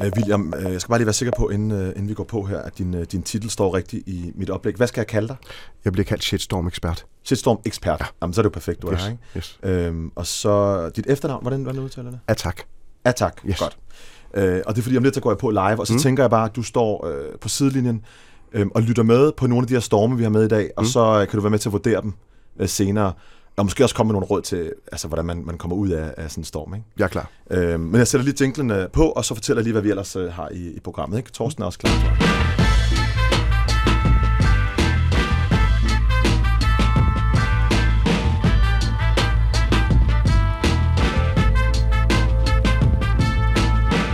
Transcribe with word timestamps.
Uh, 0.00 0.06
William, 0.16 0.54
uh, 0.66 0.72
jeg 0.72 0.80
skal 0.80 0.88
bare 0.88 0.98
lige 0.98 1.06
være 1.06 1.12
sikker 1.12 1.32
på, 1.38 1.48
inden, 1.48 1.70
uh, 1.72 1.88
inden 1.88 2.08
vi 2.08 2.14
går 2.14 2.24
på 2.24 2.42
her, 2.42 2.58
at 2.58 2.78
din, 2.78 2.94
uh, 2.94 3.02
din 3.02 3.22
titel 3.22 3.50
står 3.50 3.74
rigtigt 3.76 4.08
i 4.08 4.32
mit 4.34 4.50
oplæg. 4.50 4.74
Hvad 4.74 4.86
skal 4.86 5.00
jeg 5.00 5.06
kalde 5.06 5.28
dig? 5.28 5.36
Jeg 5.84 5.92
bliver 5.92 6.04
kaldt 6.04 6.24
shitstorm-ekspert. 6.24 7.04
Shitstorm-ekspert. 7.24 8.00
Ja. 8.00 8.06
Jamen, 8.22 8.34
så 8.34 8.40
er 8.40 8.42
det 8.42 8.48
jo 8.50 8.52
perfekt, 8.52 8.82
du 8.82 8.92
yes. 8.92 9.00
er 9.00 9.04
her, 9.04 9.10
ikke? 9.10 9.22
Yes. 9.36 9.58
Øhm, 9.62 10.10
og 10.14 10.26
så 10.26 10.88
dit 10.96 11.06
efternavn, 11.08 11.42
hvordan, 11.42 11.62
hvordan 11.62 11.82
udtaler 11.82 12.10
det? 12.10 12.20
Attack. 12.28 12.64
Attack, 13.04 13.40
Yes. 13.48 13.58
godt. 13.58 13.76
Øh, 14.34 14.62
og 14.66 14.74
det 14.74 14.80
er 14.80 14.82
fordi, 14.82 14.96
om 14.96 15.02
lidt 15.02 15.14
så 15.14 15.20
går 15.20 15.30
jeg 15.30 15.38
på 15.38 15.50
live, 15.50 15.80
og 15.80 15.86
så 15.86 15.92
mm. 15.92 15.96
Mm. 15.96 16.02
tænker 16.02 16.22
jeg 16.22 16.30
bare, 16.30 16.44
at 16.48 16.56
du 16.56 16.62
står 16.62 17.06
øh, 17.06 17.38
på 17.40 17.48
sidelinjen 17.48 18.04
øh, 18.52 18.66
og 18.74 18.82
lytter 18.82 19.02
med 19.02 19.32
på 19.32 19.46
nogle 19.46 19.62
af 19.64 19.68
de 19.68 19.74
her 19.74 19.80
storme, 19.80 20.16
vi 20.16 20.22
har 20.22 20.30
med 20.30 20.44
i 20.44 20.48
dag, 20.48 20.70
og 20.76 20.82
Mm. 20.82 20.88
så 20.88 21.20
øh, 21.20 21.28
kan 21.28 21.36
du 21.36 21.40
være 21.42 21.50
med 21.50 21.58
til 21.58 21.68
at 21.68 21.72
vurdere 21.72 22.00
dem 22.02 22.12
øh, 22.60 22.68
senere. 22.68 23.12
Og 23.56 23.64
måske 23.64 23.84
også 23.84 23.94
komme 23.94 24.08
med 24.08 24.14
nogle 24.14 24.26
råd 24.26 24.42
til, 24.42 24.72
altså, 24.92 25.08
hvordan 25.08 25.24
man, 25.24 25.42
man 25.46 25.58
kommer 25.58 25.76
ud 25.76 25.88
af, 25.88 26.14
af 26.16 26.30
sådan 26.30 26.40
en 26.40 26.44
storm. 26.44 26.74
Ikke? 26.74 26.86
Jeg 26.98 27.04
er 27.04 27.08
klar. 27.08 27.30
Øh, 27.50 27.80
men 27.80 27.98
jeg 27.98 28.06
sætter 28.06 28.24
lige 28.24 28.36
jinglen 28.40 28.70
øh, 28.70 28.90
på, 28.90 29.08
og 29.08 29.24
så 29.24 29.34
fortæller 29.34 29.60
jeg 29.60 29.64
lige, 29.64 29.72
hvad 29.72 29.82
vi 29.82 29.90
ellers 29.90 30.16
øh, 30.16 30.32
har 30.32 30.48
i, 30.48 30.68
i 30.76 30.80
programmet. 30.80 31.18
Ikke? 31.18 31.30
Torsten 31.30 31.62
er 31.62 31.66
også 31.66 31.78
klar. 31.78 31.90
tror. 31.90 32.44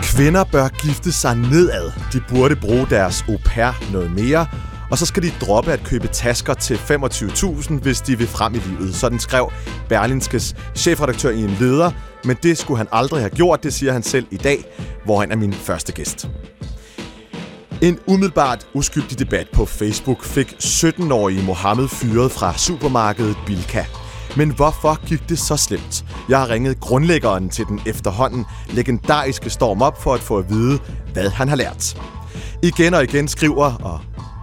Kvinder 0.02 0.44
bør 0.44 0.68
gifte 0.68 1.12
sig 1.12 1.36
nedad. 1.36 1.92
De 2.12 2.22
burde 2.28 2.56
bruge 2.56 2.86
deres 2.90 3.24
au 3.28 3.36
pair 3.44 3.92
noget 3.92 4.10
mere. 4.10 4.46
Og 4.90 4.98
så 4.98 5.06
skal 5.06 5.22
de 5.22 5.32
droppe 5.40 5.72
at 5.72 5.84
købe 5.84 6.08
tasker 6.08 6.54
til 6.54 6.74
25.000, 6.74 7.74
hvis 7.74 8.00
de 8.00 8.18
vil 8.18 8.26
frem 8.26 8.54
i 8.54 8.58
livet. 8.58 8.94
Sådan 8.94 9.18
skrev 9.18 9.52
Berlinskes 9.88 10.56
chefredaktør 10.74 11.30
i 11.30 11.42
en 11.42 11.56
leder. 11.60 11.90
Men 12.24 12.36
det 12.42 12.58
skulle 12.58 12.78
han 12.78 12.88
aldrig 12.92 13.20
have 13.20 13.30
gjort, 13.30 13.62
det 13.62 13.74
siger 13.74 13.92
han 13.92 14.02
selv 14.02 14.26
i 14.30 14.36
dag, 14.36 14.64
hvor 15.04 15.20
han 15.20 15.32
er 15.32 15.36
min 15.36 15.52
første 15.52 15.92
gæst. 15.92 16.28
En 17.82 17.98
umiddelbart 18.06 18.66
uskyldig 18.74 19.18
debat 19.18 19.48
på 19.52 19.64
Facebook 19.64 20.24
fik 20.24 20.54
17-årige 20.64 21.42
Mohammed 21.42 21.88
fyret 21.88 22.32
fra 22.32 22.58
supermarkedet 22.58 23.36
Bilka. 23.46 23.84
Men 24.36 24.50
hvorfor 24.50 25.06
gik 25.06 25.28
det 25.28 25.38
så 25.38 25.56
slemt? 25.56 26.04
Jeg 26.28 26.38
har 26.38 26.50
ringet 26.50 26.80
grundlæggeren 26.80 27.48
til 27.48 27.64
den 27.64 27.80
efterhånden 27.86 28.44
legendariske 28.70 29.50
Storm 29.50 29.82
op 29.82 30.02
for 30.02 30.14
at 30.14 30.20
få 30.20 30.38
at 30.38 30.50
vide, 30.50 30.78
hvad 31.12 31.30
han 31.30 31.48
har 31.48 31.56
lært. 31.56 31.96
Igen 32.62 32.94
og 32.94 33.04
igen 33.04 33.28
skriver 33.28 33.72
og 33.74 34.00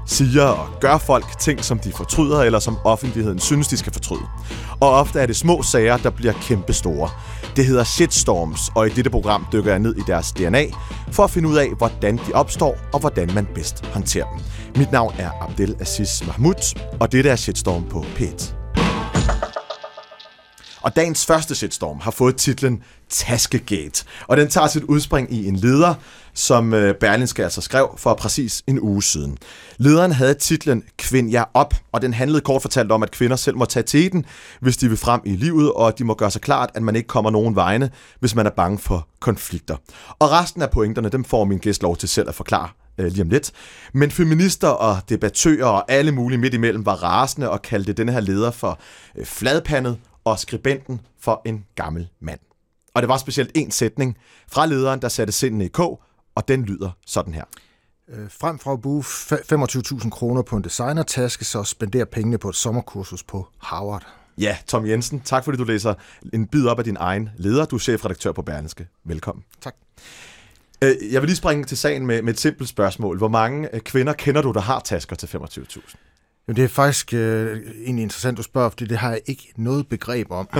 siger 0.07 0.43
og 0.43 0.67
gør 0.81 0.97
folk 0.97 1.39
ting, 1.39 1.63
som 1.63 1.79
de 1.79 1.91
fortryder, 1.91 2.41
eller 2.41 2.59
som 2.59 2.77
offentligheden 2.83 3.39
synes, 3.39 3.67
de 3.67 3.77
skal 3.77 3.93
fortryde. 3.93 4.23
Og 4.79 4.89
ofte 4.89 5.19
er 5.19 5.25
det 5.25 5.35
små 5.35 5.63
sager, 5.63 5.97
der 5.97 6.09
bliver 6.09 6.33
kæmpe 6.33 6.73
store. 6.73 7.09
Det 7.55 7.65
hedder 7.65 7.83
shitstorms, 7.83 8.71
og 8.75 8.87
i 8.87 8.89
dette 8.89 9.09
program 9.09 9.47
dykker 9.53 9.71
jeg 9.71 9.79
ned 9.79 9.95
i 9.95 10.01
deres 10.07 10.31
DNA, 10.31 10.65
for 11.11 11.23
at 11.23 11.31
finde 11.31 11.49
ud 11.49 11.57
af, 11.57 11.69
hvordan 11.77 12.17
de 12.17 12.33
opstår, 12.33 12.77
og 12.93 12.99
hvordan 12.99 13.33
man 13.33 13.47
bedst 13.55 13.85
håndterer 13.85 14.25
dem. 14.25 14.39
Mit 14.75 14.91
navn 14.91 15.13
er 15.19 15.29
Abdel 15.41 15.75
Aziz 15.79 16.27
Mahmoud, 16.27 16.79
og 16.99 17.11
dette 17.11 17.29
er 17.29 17.35
Shitstorm 17.35 17.83
på 17.89 18.05
P1. 18.17 18.56
Og 20.81 20.95
dagens 20.95 21.25
første 21.25 21.55
shitstorm 21.55 21.99
har 21.99 22.11
fået 22.11 22.35
titlen 22.35 22.83
Taskegate, 23.09 24.05
og 24.27 24.37
den 24.37 24.47
tager 24.47 24.67
sit 24.67 24.83
udspring 24.83 25.33
i 25.33 25.47
en 25.47 25.55
leder, 25.55 25.93
som 26.33 26.73
øh, 26.73 26.95
Berlinske 26.95 27.43
altså 27.43 27.61
skrev 27.61 27.95
for 27.97 28.13
præcis 28.13 28.63
en 28.67 28.79
uge 28.79 29.03
siden. 29.03 29.37
Lederen 29.77 30.11
havde 30.11 30.33
titlen 30.33 30.83
Kvind 30.97 31.31
jer 31.31 31.43
op, 31.53 31.73
og 31.91 32.01
den 32.01 32.13
handlede 32.13 32.41
kort 32.41 32.61
fortalt 32.61 32.91
om, 32.91 33.03
at 33.03 33.11
kvinder 33.11 33.35
selv 33.35 33.57
må 33.57 33.65
tage 33.65 33.83
teten, 33.83 34.25
hvis 34.59 34.77
de 34.77 34.87
vil 34.89 34.97
frem 34.97 35.21
i 35.25 35.35
livet, 35.35 35.71
og 35.71 35.87
at 35.87 35.99
de 35.99 36.03
må 36.03 36.13
gøre 36.13 36.31
sig 36.31 36.41
klart, 36.41 36.69
at 36.73 36.83
man 36.83 36.95
ikke 36.95 37.07
kommer 37.07 37.31
nogen 37.31 37.55
vegne, 37.55 37.89
hvis 38.19 38.35
man 38.35 38.45
er 38.45 38.49
bange 38.49 38.77
for 38.77 39.07
konflikter. 39.19 39.75
Og 40.19 40.31
resten 40.31 40.61
af 40.61 40.69
pointerne, 40.69 41.09
dem 41.09 41.23
får 41.23 41.45
min 41.45 41.57
gæst 41.57 41.83
lov 41.83 41.97
til 41.97 42.09
selv 42.09 42.29
at 42.29 42.35
forklare 42.35 42.69
øh, 42.97 43.05
lige 43.05 43.21
om 43.21 43.29
lidt. 43.29 43.51
Men 43.93 44.11
feminister 44.11 44.67
og 44.67 44.97
debattører 45.09 45.65
og 45.65 45.91
alle 45.91 46.11
mulige 46.11 46.37
midt 46.37 46.53
imellem 46.53 46.85
var 46.85 47.03
rasende 47.03 47.49
og 47.49 47.61
kaldte 47.61 47.93
denne 47.93 48.11
her 48.11 48.19
leder 48.19 48.51
for 48.51 48.79
øh, 49.17 49.25
fladpandet 49.25 49.97
og 50.31 50.39
skribenten 50.39 51.01
for 51.19 51.41
en 51.45 51.65
gammel 51.75 52.09
mand. 52.19 52.39
Og 52.93 53.01
det 53.01 53.09
var 53.09 53.17
specielt 53.17 53.51
en 53.55 53.71
sætning 53.71 54.17
fra 54.47 54.65
lederen, 54.65 55.01
der 55.01 55.07
satte 55.09 55.33
sindene 55.33 55.65
i 55.65 55.67
kog, 55.67 56.03
og 56.35 56.47
den 56.47 56.63
lyder 56.65 56.91
sådan 57.05 57.33
her. 57.33 57.43
Øh, 58.09 58.29
Frem 58.29 58.59
for 58.59 58.73
at 58.73 58.81
bruge 58.81 59.03
fe- 59.03 59.55
25.000 60.03 60.09
kroner 60.09 60.41
på 60.41 60.55
en 60.55 60.63
designertaske, 60.63 61.45
så 61.45 61.63
spendere 61.63 62.05
pengene 62.05 62.37
på 62.37 62.49
et 62.49 62.55
sommerkursus 62.55 63.23
på 63.23 63.47
Harvard. 63.61 64.07
Ja, 64.37 64.57
Tom 64.67 64.85
Jensen, 64.87 65.19
tak 65.19 65.43
fordi 65.45 65.57
du 65.57 65.63
læser 65.63 65.93
en 66.33 66.47
bid 66.47 66.67
op 66.67 66.77
af 66.79 66.83
din 66.85 66.97
egen 66.99 67.29
leder. 67.37 67.65
Du 67.65 67.75
er 67.75 67.79
chefredaktør 67.79 68.31
på 68.31 68.41
Berlingske. 68.41 68.87
Velkommen. 69.03 69.43
Tak. 69.61 69.75
Øh, 70.83 70.95
Jeg 71.11 71.21
vil 71.21 71.27
lige 71.27 71.35
springe 71.37 71.63
til 71.63 71.77
sagen 71.77 72.05
med, 72.05 72.21
med 72.21 72.33
et 72.33 72.39
simpelt 72.39 72.69
spørgsmål. 72.69 73.17
Hvor 73.17 73.27
mange 73.27 73.75
øh, 73.75 73.81
kvinder 73.81 74.13
kender 74.13 74.41
du, 74.41 74.51
der 74.51 74.61
har 74.61 74.79
tasker 74.79 75.15
til 75.15 75.27
25.000? 75.27 75.95
Jamen, 76.47 76.55
det 76.57 76.63
er 76.63 76.67
faktisk 76.67 77.13
øh, 77.13 77.57
egentlig 77.85 78.03
interessant, 78.03 78.37
du 78.37 78.43
spørger, 78.43 78.69
fordi 78.69 78.85
det 78.85 78.97
har 78.97 79.09
jeg 79.11 79.21
ikke 79.25 79.53
noget 79.57 79.87
begreb 79.87 80.27
om. 80.31 80.49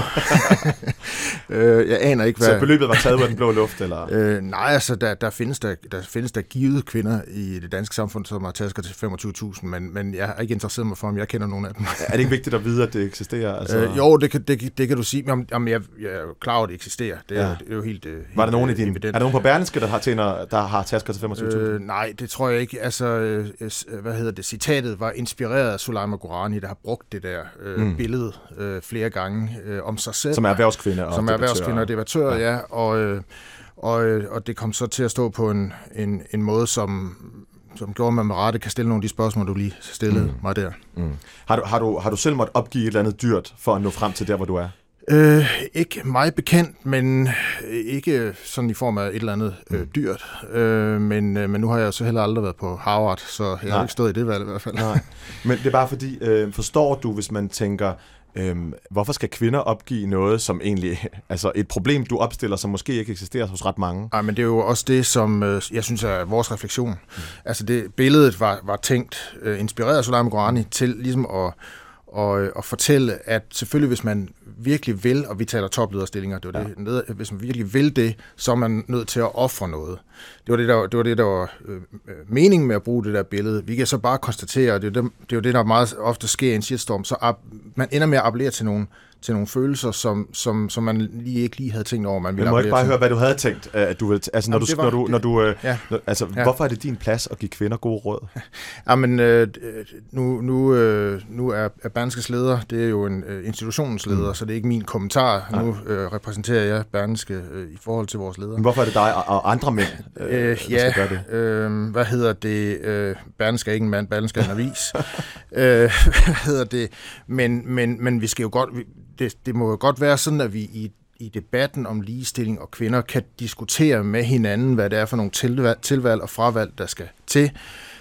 øh, 1.49 1.89
jeg 1.89 1.97
aner 2.01 2.23
ikke, 2.25 2.37
hvad... 2.39 2.47
Så 2.47 2.59
beløbet 2.59 2.87
var 2.87 2.93
taget 2.95 3.15
ud 3.15 3.21
af 3.21 3.27
den 3.27 3.37
blå 3.37 3.51
luft, 3.51 3.81
eller? 3.81 4.07
Øh, 4.17 4.41
nej, 4.41 4.59
altså, 4.73 4.95
der, 4.95 5.13
der, 5.13 5.29
findes 5.29 5.59
der, 5.59 5.75
der 5.91 6.01
findes 6.01 6.31
der 6.31 6.41
givet 6.41 6.85
kvinder 6.85 7.21
i 7.27 7.59
det 7.59 7.71
danske 7.71 7.95
samfund, 7.95 8.25
som 8.25 8.43
har 8.43 8.51
tasker 8.51 8.81
til 8.83 8.91
25.000, 8.91 9.65
men, 9.65 9.93
men 9.93 10.13
jeg 10.15 10.25
har 10.27 10.35
ikke 10.41 10.53
interesseret 10.53 10.87
mig 10.87 10.97
for, 10.97 11.07
om 11.07 11.17
jeg 11.17 11.27
kender 11.27 11.47
nogen 11.47 11.65
af 11.65 11.73
dem. 11.75 11.85
Er 12.07 12.11
det 12.11 12.19
ikke 12.19 12.31
vigtigt 12.31 12.55
at 12.55 12.65
vide, 12.65 12.83
at 12.83 12.93
det 12.93 13.03
eksisterer? 13.05 13.55
Altså, 13.55 13.77
Øh, 13.77 13.97
jo, 13.97 14.17
det 14.17 14.31
kan, 14.31 14.41
det, 14.41 14.77
det 14.77 14.87
kan 14.87 14.97
du 14.97 15.03
sige, 15.03 15.23
men 15.23 15.31
om- 15.31 15.45
jamen, 15.51 15.67
jeg, 15.67 15.81
jeg 16.01 16.11
er 16.11 16.21
jo 16.21 16.33
klar 16.41 16.53
over, 16.55 16.63
at 16.63 16.69
det 16.69 16.75
eksisterer. 16.75 17.17
Det 17.29 17.37
er, 17.37 17.41
Ja. 17.41 17.47
ja. 17.47 17.55
det 17.59 17.71
er 17.71 17.75
jo 17.75 17.81
helt, 17.81 18.05
øh, 18.05 18.13
var 18.13 18.21
der 18.35 18.43
helt, 18.45 18.51
nogen 18.51 18.69
i 18.69 18.73
øh, 18.73 18.77
din, 18.77 18.87
evident. 18.89 19.05
er 19.05 19.11
der 19.11 19.19
nogen 19.19 19.31
på 19.31 19.39
Berlingske, 19.39 19.79
der 19.79 19.87
har, 19.87 19.99
tjener, 19.99 20.45
der 20.45 20.61
har 20.61 20.83
tasker 20.83 21.13
til 21.13 21.19
25.000? 21.25 21.55
Øh, 21.57 21.81
nej, 21.81 22.13
det 22.19 22.29
tror 22.29 22.49
jeg 22.49 22.61
ikke. 22.61 22.81
Altså, 22.81 23.05
øh, 23.05 23.47
hvad 24.01 24.13
hedder 24.13 24.31
det? 24.31 24.45
Citatet 24.45 24.99
var 24.99 25.11
inspireret 25.11 25.76
af 25.77 25.81
Sulaima 25.81 26.15
Gorani, 26.15 26.59
der 26.59 26.67
har 26.67 26.77
brugt 26.83 27.11
det 27.11 27.23
der 27.23 27.39
øh, 27.61 27.79
Mm. 27.79 27.95
billede 27.97 28.33
øh, 28.57 28.81
flere 28.81 29.09
gange 29.09 29.57
øh, 29.65 29.83
om 29.83 29.97
sig 29.97 30.15
selv. 30.15 30.33
som 30.33 30.45
er 30.45 30.49
erhvervskvinde 30.49 31.07
og 31.07 31.13
som 31.13 31.25
er 31.27 31.31
debattør. 31.31 31.45
erhvervskvinder 31.47 31.81
og 31.81 31.87
debattører, 31.87 32.37
Ja. 32.37 32.51
ja. 32.53 32.59
og, 32.69 32.97
øh, 32.99 33.21
og, 33.77 34.05
øh, 34.05 34.31
og 34.31 34.47
det 34.47 34.55
kom 34.55 34.73
så 34.73 34.87
til 34.87 35.03
at 35.03 35.11
stå 35.11 35.29
på 35.29 35.51
en, 35.51 35.73
en, 35.95 36.21
en 36.33 36.43
måde, 36.43 36.67
som, 36.67 37.17
som 37.75 37.93
gjorde, 37.93 38.07
at 38.07 38.13
man 38.13 38.25
med 38.25 38.35
rette 38.35 38.59
kan 38.59 38.71
stille 38.71 38.89
nogle 38.89 38.99
af 38.99 39.01
de 39.01 39.09
spørgsmål, 39.09 39.47
du 39.47 39.53
lige 39.53 39.75
stillede 39.81 40.25
mm. 40.25 40.31
mig 40.43 40.55
der. 40.55 40.71
Mm. 40.95 41.11
Har, 41.45 41.55
du, 41.55 41.61
har, 41.65 41.79
du, 41.79 41.97
har 41.97 42.09
du 42.09 42.15
selv 42.15 42.35
måttet 42.35 42.55
opgive 42.55 42.83
et 42.83 42.87
eller 42.87 42.99
andet 42.99 43.21
dyrt 43.21 43.53
for 43.57 43.75
at 43.75 43.81
nå 43.81 43.89
frem 43.89 44.13
til 44.13 44.27
der, 44.27 44.35
hvor 44.35 44.45
du 44.45 44.55
er? 44.55 44.69
Øh, 45.11 45.45
ikke 45.73 46.01
meget 46.05 46.35
bekendt, 46.35 46.85
men 46.85 47.29
ikke 47.69 48.33
sådan 48.43 48.69
i 48.69 48.73
form 48.73 48.97
af 48.97 49.07
et 49.07 49.15
eller 49.15 49.33
andet 49.33 49.55
øh, 49.71 49.79
Mm. 49.79 49.87
dyrt. 49.95 50.25
Øh, 50.51 51.01
men, 51.01 51.37
øh, 51.37 51.49
men 51.49 51.61
nu 51.61 51.69
har 51.69 51.77
jeg 51.79 51.93
så 51.93 52.03
heller 52.03 52.21
aldrig 52.23 52.43
været 52.43 52.55
på 52.55 52.75
Harvard, 52.75 53.17
så 53.27 53.43
jeg 53.43 53.57
Nej. 53.63 53.71
har 53.71 53.81
ikke 53.83 53.91
stået 53.91 54.17
i 54.17 54.19
det 54.19 54.27
valg 54.27 54.41
i 54.41 54.45
hvert 54.45 54.61
fald. 54.61 54.75
Nej. 54.75 54.99
Men 55.45 55.57
det 55.57 55.65
er 55.65 55.71
bare 55.71 55.87
fordi, 55.87 56.17
øh, 56.21 56.53
forstår 56.53 56.95
du, 56.95 57.13
hvis 57.13 57.31
man 57.31 57.49
tænker, 57.49 57.93
øh, 58.35 58.55
hvorfor 58.89 59.13
skal 59.13 59.29
kvinder 59.29 59.59
opgive 59.59 60.07
noget, 60.07 60.41
som 60.41 60.61
egentlig, 60.63 61.05
altså 61.29 61.51
et 61.55 61.67
problem, 61.67 62.05
du 62.05 62.17
opstiller, 62.17 62.57
som 62.57 62.69
måske 62.69 62.93
ikke 62.93 63.11
eksisterer 63.11 63.47
hos 63.47 63.65
ret 63.65 63.77
mange? 63.77 64.09
Ej, 64.13 64.21
men 64.21 64.35
det 64.35 64.41
er 64.41 64.47
jo 64.47 64.57
også 64.59 64.83
det, 64.87 65.05
som 65.05 65.43
øh, 65.43 65.61
jeg 65.71 65.83
synes 65.83 66.03
er 66.03 66.25
vores 66.25 66.51
refleksion. 66.51 66.89
Mm. 66.89 67.21
Altså 67.45 67.63
det 67.63 67.93
billedet 67.95 68.39
var, 68.39 68.59
var 68.63 68.75
tænkt, 68.75 69.35
øh, 69.41 69.59
inspireret 69.59 69.97
af 69.97 70.03
Soleimani 70.05 70.29
Gorani, 70.29 70.63
til 70.71 70.89
ligesom 70.89 71.25
at, 71.35 71.53
og, 72.07 72.57
at 72.57 72.65
fortælle, 72.65 73.29
at 73.29 73.43
selvfølgelig 73.51 73.87
hvis 73.87 74.03
man 74.03 74.29
virkelig 74.57 75.03
vil, 75.03 75.27
og 75.27 75.39
vi 75.39 75.45
taler 75.45 75.67
toplederstillinger, 75.67 76.39
det 76.39 76.53
var 76.53 76.63
det, 76.63 76.79
ned, 76.79 77.03
hvis 77.09 77.31
man 77.31 77.41
virkelig 77.41 77.73
vil 77.73 77.95
det, 77.95 78.15
så 78.35 78.51
er 78.51 78.55
man 78.55 78.83
nødt 78.87 79.07
til 79.07 79.19
at 79.19 79.35
ofre 79.35 79.69
noget. 79.69 79.99
Det 80.45 80.51
var 80.51 80.57
det, 80.57 80.67
der, 80.67 80.87
det 80.87 80.97
var, 80.97 81.03
det, 81.03 81.17
der 81.17 81.23
var 81.23 81.53
øh, 81.65 81.75
øh, 82.07 82.15
meningen 82.27 82.67
med 82.67 82.75
at 82.75 82.83
bruge 82.83 83.03
det 83.03 83.13
der 83.13 83.23
billede. 83.23 83.65
Vi 83.65 83.75
kan 83.75 83.87
så 83.87 83.97
bare 83.97 84.17
konstatere, 84.17 84.73
og 84.73 84.81
det 84.81 84.97
er 84.97 85.01
jo 85.01 85.03
det, 85.03 85.11
det, 85.21 85.31
er 85.31 85.37
jo 85.37 85.41
det 85.41 85.53
der 85.53 85.63
meget 85.63 85.95
ofte 85.99 86.27
sker 86.27 86.51
i 86.51 86.55
en 86.55 86.61
shitstorm, 86.61 87.03
så 87.03 87.15
ab, 87.21 87.35
man 87.75 87.87
ender 87.91 88.07
med 88.07 88.17
at 88.17 88.23
appellere 88.23 88.51
til 88.51 88.65
nogle, 88.65 88.87
til 89.21 89.33
nogle 89.33 89.47
følelser, 89.47 89.91
som, 89.91 90.27
som, 90.33 90.69
som 90.69 90.83
man 90.83 91.09
lige 91.13 91.39
ikke 91.39 91.57
lige 91.57 91.71
havde 91.71 91.83
tænkt 91.83 92.07
over, 92.07 92.19
man 92.19 92.35
ville 92.35 92.45
Men 92.45 92.51
må 92.51 92.57
jeg 92.57 92.65
ikke 92.65 92.71
bare 92.71 92.79
appellere 92.81 92.99
høre, 92.99 93.07
hvad 93.07 93.09
du 93.09 93.15
havde 93.25 93.37
tænkt, 93.37 93.69
øh, 93.73 93.81
at 93.81 93.99
du 93.99 94.07
vil, 94.07 94.21
altså 94.33 94.51
når 94.51 94.57
Jamen, 94.57 94.67
du, 94.67 94.75
var- 94.75 94.83
når 94.83 94.89
du, 94.89 95.07
når 95.07 95.17
du, 95.17 95.41
øh, 95.41 95.55
Ja. 95.63 95.77
når- 95.91 95.99
altså 96.07 96.27
Ja. 96.35 96.43
hvorfor 96.43 96.63
er 96.63 96.67
det 96.67 96.83
din 96.83 96.95
plads 96.95 97.27
at 97.31 97.39
give 97.39 97.49
kvinder 97.49 97.77
gode 97.77 97.97
råd? 98.05 98.27
Jamen, 98.89 99.19
øh, 99.19 99.47
nu, 100.11 100.41
nu, 100.41 100.73
øh, 100.75 101.21
nu 101.29 101.49
er, 101.49 101.69
er 101.83 101.89
Berlingskes 101.89 102.29
leder, 102.29 102.59
det 102.69 102.83
er 102.83 102.87
jo 102.89 103.05
en 103.05 103.23
øh, 103.27 103.47
institutionens 103.47 104.05
leder, 104.05 104.27
mm. 104.27 104.33
så 104.33 104.45
det 104.45 104.51
er 104.51 104.55
ikke 104.55 104.67
min 104.67 104.81
kommentar. 104.83 105.47
Nej. 105.51 105.63
Nu 105.63 105.77
øh, 105.87 106.13
repræsenterer 106.13 106.63
jeg 106.63 106.83
Berlingske 106.91 107.33
øh, 107.53 107.71
i 107.71 107.77
forhold 107.81 108.07
til 108.07 108.19
vores 108.19 108.37
leder. 108.37 108.51
Men 108.53 108.61
hvorfor 108.61 108.81
er 108.81 108.85
det 108.85 108.93
dig 108.93 109.15
og, 109.15 109.23
og 109.27 109.51
andre 109.51 109.71
mænd, 109.71 109.87
øh, 110.19 110.27
Øh, 110.27 110.41
der 110.43 110.55
ja, 110.69 110.91
skal 110.91 110.93
gøre 111.09 111.19
det? 111.29 111.35
øh, 111.35 111.91
hvad 111.91 112.05
hedder 112.05 112.33
det? 112.33 112.77
Øh, 112.81 113.15
Berlingske 113.39 113.69
er 113.71 113.73
ikke 113.73 113.83
en 113.83 113.89
mand, 113.89 114.07
Berlingske 114.07 114.39
er 114.39 114.43
en 114.45 114.51
avis. 114.51 114.93
øh, 115.51 115.91
hvad 116.25 116.45
hedder 116.45 116.63
det? 116.63 116.89
Men, 117.27 117.61
men, 117.75 118.03
men 118.03 118.21
vi 118.21 118.27
skal 118.27 118.43
jo 118.43 118.49
godt, 118.51 118.69
vi- 118.77 118.85
det, 119.19 119.45
det 119.45 119.55
må 119.55 119.69
jo 119.69 119.77
godt 119.79 120.01
være 120.01 120.17
sådan, 120.17 120.41
at 120.41 120.53
vi 120.53 120.59
i 120.59 120.91
i 121.19 121.29
debatten 121.29 121.85
om 121.85 122.01
ligestilling 122.01 122.61
og 122.61 122.71
kvinder 122.71 123.01
kan 123.01 123.23
diskutere 123.39 124.03
med 124.03 124.23
hinanden, 124.23 124.73
hvad 124.73 124.89
det 124.89 124.99
er 124.99 125.05
for 125.05 125.17
nogle 125.17 125.31
tilvalg, 125.31 125.79
tilvalg 125.81 126.21
og 126.21 126.29
fravalg, 126.29 126.71
der 126.77 126.85
skal 126.85 127.07
til. 127.27 127.51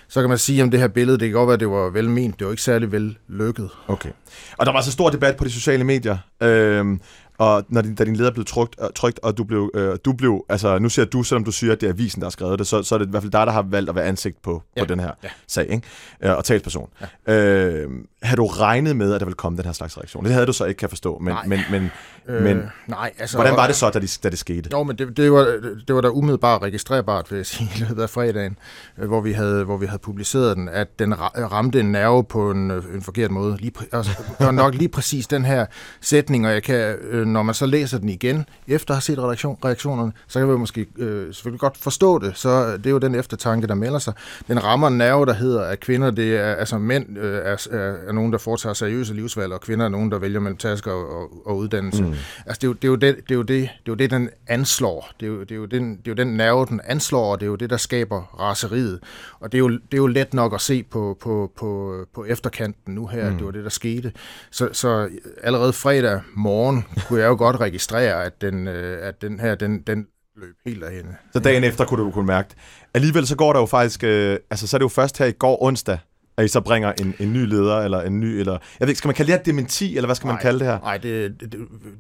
Så 0.09 0.21
kan 0.21 0.29
man 0.29 0.39
sige 0.39 0.63
om 0.63 0.71
det 0.71 0.81
her 0.81 0.89
billede, 0.89 1.19
det 1.19 1.29
kan 1.29 1.33
godt 1.33 1.47
være, 1.47 1.55
at 1.55 1.61
det 1.61 1.71
var 1.71 1.91
velment, 1.91 2.39
det 2.39 2.47
var 2.47 2.53
ikke 2.53 2.63
særlig 2.63 2.93
vellykket. 2.93 3.71
Okay. 3.87 4.11
Og 4.59 4.67
der 4.67 4.73
var 4.73 4.81
så 4.81 4.93
stor 4.93 5.11
debat 5.11 5.37
på 5.37 5.45
de 5.45 5.51
sociale 5.51 5.85
medier. 5.85 6.19
øh, 6.43 6.99
og 7.39 7.65
når 7.69 7.83
din, 7.83 7.95
da 7.95 8.05
din 8.05 8.17
leder 8.17 8.31
blev 8.31 8.45
trykt, 8.45 8.77
øh, 8.83 8.89
trykt 8.95 9.21
og 9.23 9.39
du 9.39 9.45
blev, 9.45 9.71
øh, 9.75 9.99
du 10.05 10.13
blev, 10.13 10.45
altså 10.49 10.79
nu 10.79 10.89
siger 10.89 11.07
du, 11.07 11.23
selvom 11.23 11.45
du 11.45 11.53
siger, 11.53 11.73
at 11.73 11.81
det 11.81 11.87
er 11.87 11.93
avisen, 11.93 12.21
der 12.21 12.27
har 12.27 12.31
skrevet 12.31 12.59
det, 12.59 12.67
så, 12.67 12.83
så 12.83 12.95
er 12.95 12.99
det 12.99 13.07
i 13.07 13.11
hvert 13.11 13.23
fald 13.23 13.33
dig, 13.33 13.47
der 13.47 13.53
har 13.53 13.63
valgt 13.63 13.89
at 13.89 13.95
være 13.97 14.05
ansigt 14.05 14.43
på, 14.43 14.63
ja. 14.77 14.81
på 14.81 14.87
den 14.87 15.01
her 15.01 15.11
ja. 15.25 15.29
sag, 15.47 15.67
ikke? 15.67 15.87
Øh, 16.23 16.37
og 16.37 16.45
talsperson. 16.45 16.89
Ja. 17.27 17.35
Øh, 17.35 17.91
har 18.23 18.37
du 18.37 18.47
regnet 18.47 18.97
med, 18.97 19.15
at 19.15 19.21
der 19.21 19.27
ville 19.27 19.37
komme 19.37 19.59
den 19.59 19.65
her 19.65 19.73
slags 19.73 19.99
reaktion? 19.99 20.25
Det 20.25 20.33
havde 20.33 20.47
du 20.47 20.53
så 20.53 20.65
ikke, 20.65 20.79
kan 20.79 20.89
forstå, 20.89 21.19
men, 21.19 21.35
nej. 21.35 21.47
men, 21.47 21.61
men, 21.71 21.91
øh, 22.29 22.43
men 22.43 22.63
nej, 22.87 23.13
altså, 23.19 23.37
hvordan 23.37 23.57
var 23.57 23.67
det 23.67 23.77
så, 23.77 23.91
da, 23.91 23.99
de, 23.99 24.09
da 24.23 24.31
det 24.31 24.39
skete? 24.39 24.71
Jo, 24.73 24.83
men 24.83 24.99
det, 24.99 25.17
det, 25.17 25.33
var, 25.33 25.45
det 25.89 25.95
var 25.95 26.01
da 26.01 26.09
umiddelbart 26.09 26.63
registrerbart, 26.63 27.31
vil 27.31 27.37
jeg 27.37 27.47
sige, 27.47 27.71
i 27.77 27.85
løbet 27.89 28.03
af 28.03 28.11
fredagen, 28.11 28.59
øh, 28.99 29.09
hvor 29.09 29.21
vi 29.21 29.33
havde, 29.33 29.65
hvor 29.65 29.77
vi 29.77 29.87
havde 29.87 29.99
publiceret 29.99 30.57
den, 30.57 30.69
at 30.69 30.99
den 30.99 31.15
ramte 31.21 31.81
en 31.81 31.93
nerve 31.93 32.25
på 32.25 32.51
en, 32.51 32.71
en 32.71 33.03
forkert 33.03 33.31
måde. 33.31 33.57
Lige, 33.57 33.73
altså, 33.93 34.13
det 34.39 34.47
var 34.47 34.53
nok 34.53 34.75
lige 34.75 34.89
præcis 34.89 35.27
den 35.27 35.45
her 35.45 35.67
sætning, 36.01 36.47
og 36.47 36.53
jeg 36.53 36.63
kan, 36.63 36.97
øh, 37.01 37.26
når 37.27 37.43
man 37.43 37.55
så 37.55 37.67
læser 37.67 37.99
den 37.99 38.09
igen, 38.09 38.45
efter 38.69 38.91
at 38.91 38.97
have 38.97 39.03
set 39.03 39.19
reaktion, 39.19 39.59
reaktionerne, 39.65 40.13
så 40.27 40.39
kan 40.39 40.49
vi 40.49 40.57
måske 40.57 40.87
øh, 40.99 41.35
selvfølgelig 41.35 41.61
godt 41.61 41.77
forstå 41.77 42.19
det. 42.19 42.33
Så 42.35 42.77
det 42.77 42.87
er 42.87 42.91
jo 42.91 42.99
den 42.99 43.15
eftertanke, 43.15 43.67
der 43.67 43.75
melder 43.75 43.99
sig. 43.99 44.13
Den 44.49 44.65
rammer 44.65 44.89
en 44.89 44.99
nerve, 44.99 45.27
der 45.27 45.33
hedder, 45.33 45.63
at 45.63 45.81
kvinder, 45.81 46.11
det 46.11 46.37
er, 46.37 46.55
altså 46.55 46.79
mænd 46.79 47.19
øh, 47.19 47.35
er, 47.45 47.69
er, 47.71 47.95
er 48.09 48.13
nogen, 48.13 48.33
der 48.33 48.39
foretager 48.39 48.75
seriøse 48.75 49.15
livsvalg, 49.15 49.53
og 49.53 49.61
kvinder 49.61 49.85
er 49.85 49.89
nogen, 49.89 50.11
der 50.11 50.19
vælger 50.19 50.41
mellem 50.41 50.57
tasker 50.57 50.93
og, 50.93 51.21
og, 51.21 51.47
og 51.47 51.57
uddannelse. 51.57 52.03
Mm. 52.03 52.15
Altså, 52.47 52.59
det 52.61 52.65
er, 52.65 52.69
jo, 52.69 52.75
det, 52.75 52.85
er 52.85 52.89
jo 52.89 52.97
det, 52.97 53.17
det, 53.29 53.31
er 53.31 53.35
jo 53.35 53.43
det, 53.43 53.49
det 53.49 53.69
er 53.69 53.69
jo 53.89 53.95
det, 53.95 54.11
den 54.11 54.31
anslår. 54.47 55.11
Det 55.21 55.27
er, 55.27 55.31
jo, 55.31 55.41
det, 55.41 55.51
er 55.51 55.57
jo 55.57 55.67
den, 55.67 55.91
det 55.91 56.07
er 56.07 56.11
jo 56.11 56.15
den 56.15 56.37
nerve, 56.37 56.67
den 56.67 56.81
anslår, 56.85 57.33
og 57.33 57.41
det 57.41 57.47
er 57.47 57.51
jo 57.51 57.57
det, 57.57 57.71
der 57.71 57.77
skaber 57.77 58.41
raseriet. 58.41 59.01
Og 59.41 59.53
det 59.53 59.59
er 59.59 59.61
jo, 59.61 59.69
det 59.69 59.93
er 59.93 59.97
jo 59.97 60.07
let 60.07 60.35
nok 60.35 60.55
at 60.55 60.61
se 60.61 60.83
på, 60.83 61.17
på, 61.21 61.53
på, 61.57 61.95
på 62.15 62.25
efterkanten 62.25 62.95
nu 62.95 63.07
her, 63.07 63.31
mm. 63.31 63.37
det 63.37 63.47
var 63.47 63.53
det, 63.53 63.65
der 63.65 63.71
skete. 63.71 64.13
Så, 64.51 64.69
så 64.73 65.09
allerede 65.43 65.73
fredag 65.73 66.21
morgen 66.35 66.85
kunne 67.09 67.16
jeg 67.19 67.27
jo 67.27 67.37
godt 67.37 67.61
registrere, 67.61 68.25
at 68.25 68.41
den, 68.41 68.69
øh, 68.69 69.09
at 69.09 69.23
den 69.23 69.41
her, 69.41 69.55
den, 69.55 69.83
den 69.83 70.07
løb 70.37 70.55
helt 70.67 70.83
derhen. 70.83 71.07
Så 71.33 71.39
dagen 71.39 71.65
efter 71.65 71.85
kunne 71.85 72.05
du 72.05 72.11
kunne 72.11 72.27
mærke 72.27 72.49
Alligevel 72.95 73.27
så 73.27 73.37
går 73.37 73.53
der 73.53 73.61
jo 73.61 73.67
faktisk, 73.67 74.05
øh, 74.05 74.39
altså 74.51 74.67
så 74.67 74.77
er 74.77 74.79
det 74.79 74.83
jo 74.83 74.89
først 74.89 75.19
her 75.19 75.27
i 75.27 75.33
går 75.33 75.63
onsdag, 75.63 75.99
at 76.39 76.45
I 76.45 76.49
så 76.49 76.61
bringer 76.61 76.93
en, 77.01 77.15
en 77.19 77.33
ny 77.33 77.49
leder, 77.49 77.77
eller 77.77 78.03
en 78.03 78.21
ny, 78.21 78.25
eller... 78.25 78.53
Jeg 78.53 78.61
ved 78.81 78.89
ikke, 78.89 78.99
skal 78.99 79.09
man 79.09 79.15
kalde 79.15 79.33
det 79.33 79.47
dementi, 79.47 79.97
eller 79.97 80.07
hvad 80.07 80.17
skal 80.17 80.27
nej, 80.27 80.35
man 80.35 80.43
kalde 80.43 80.59
det 80.59 80.67
her? 80.67 80.79
Nej, 80.79 80.97
det, 80.97 81.41
det, 81.41 81.53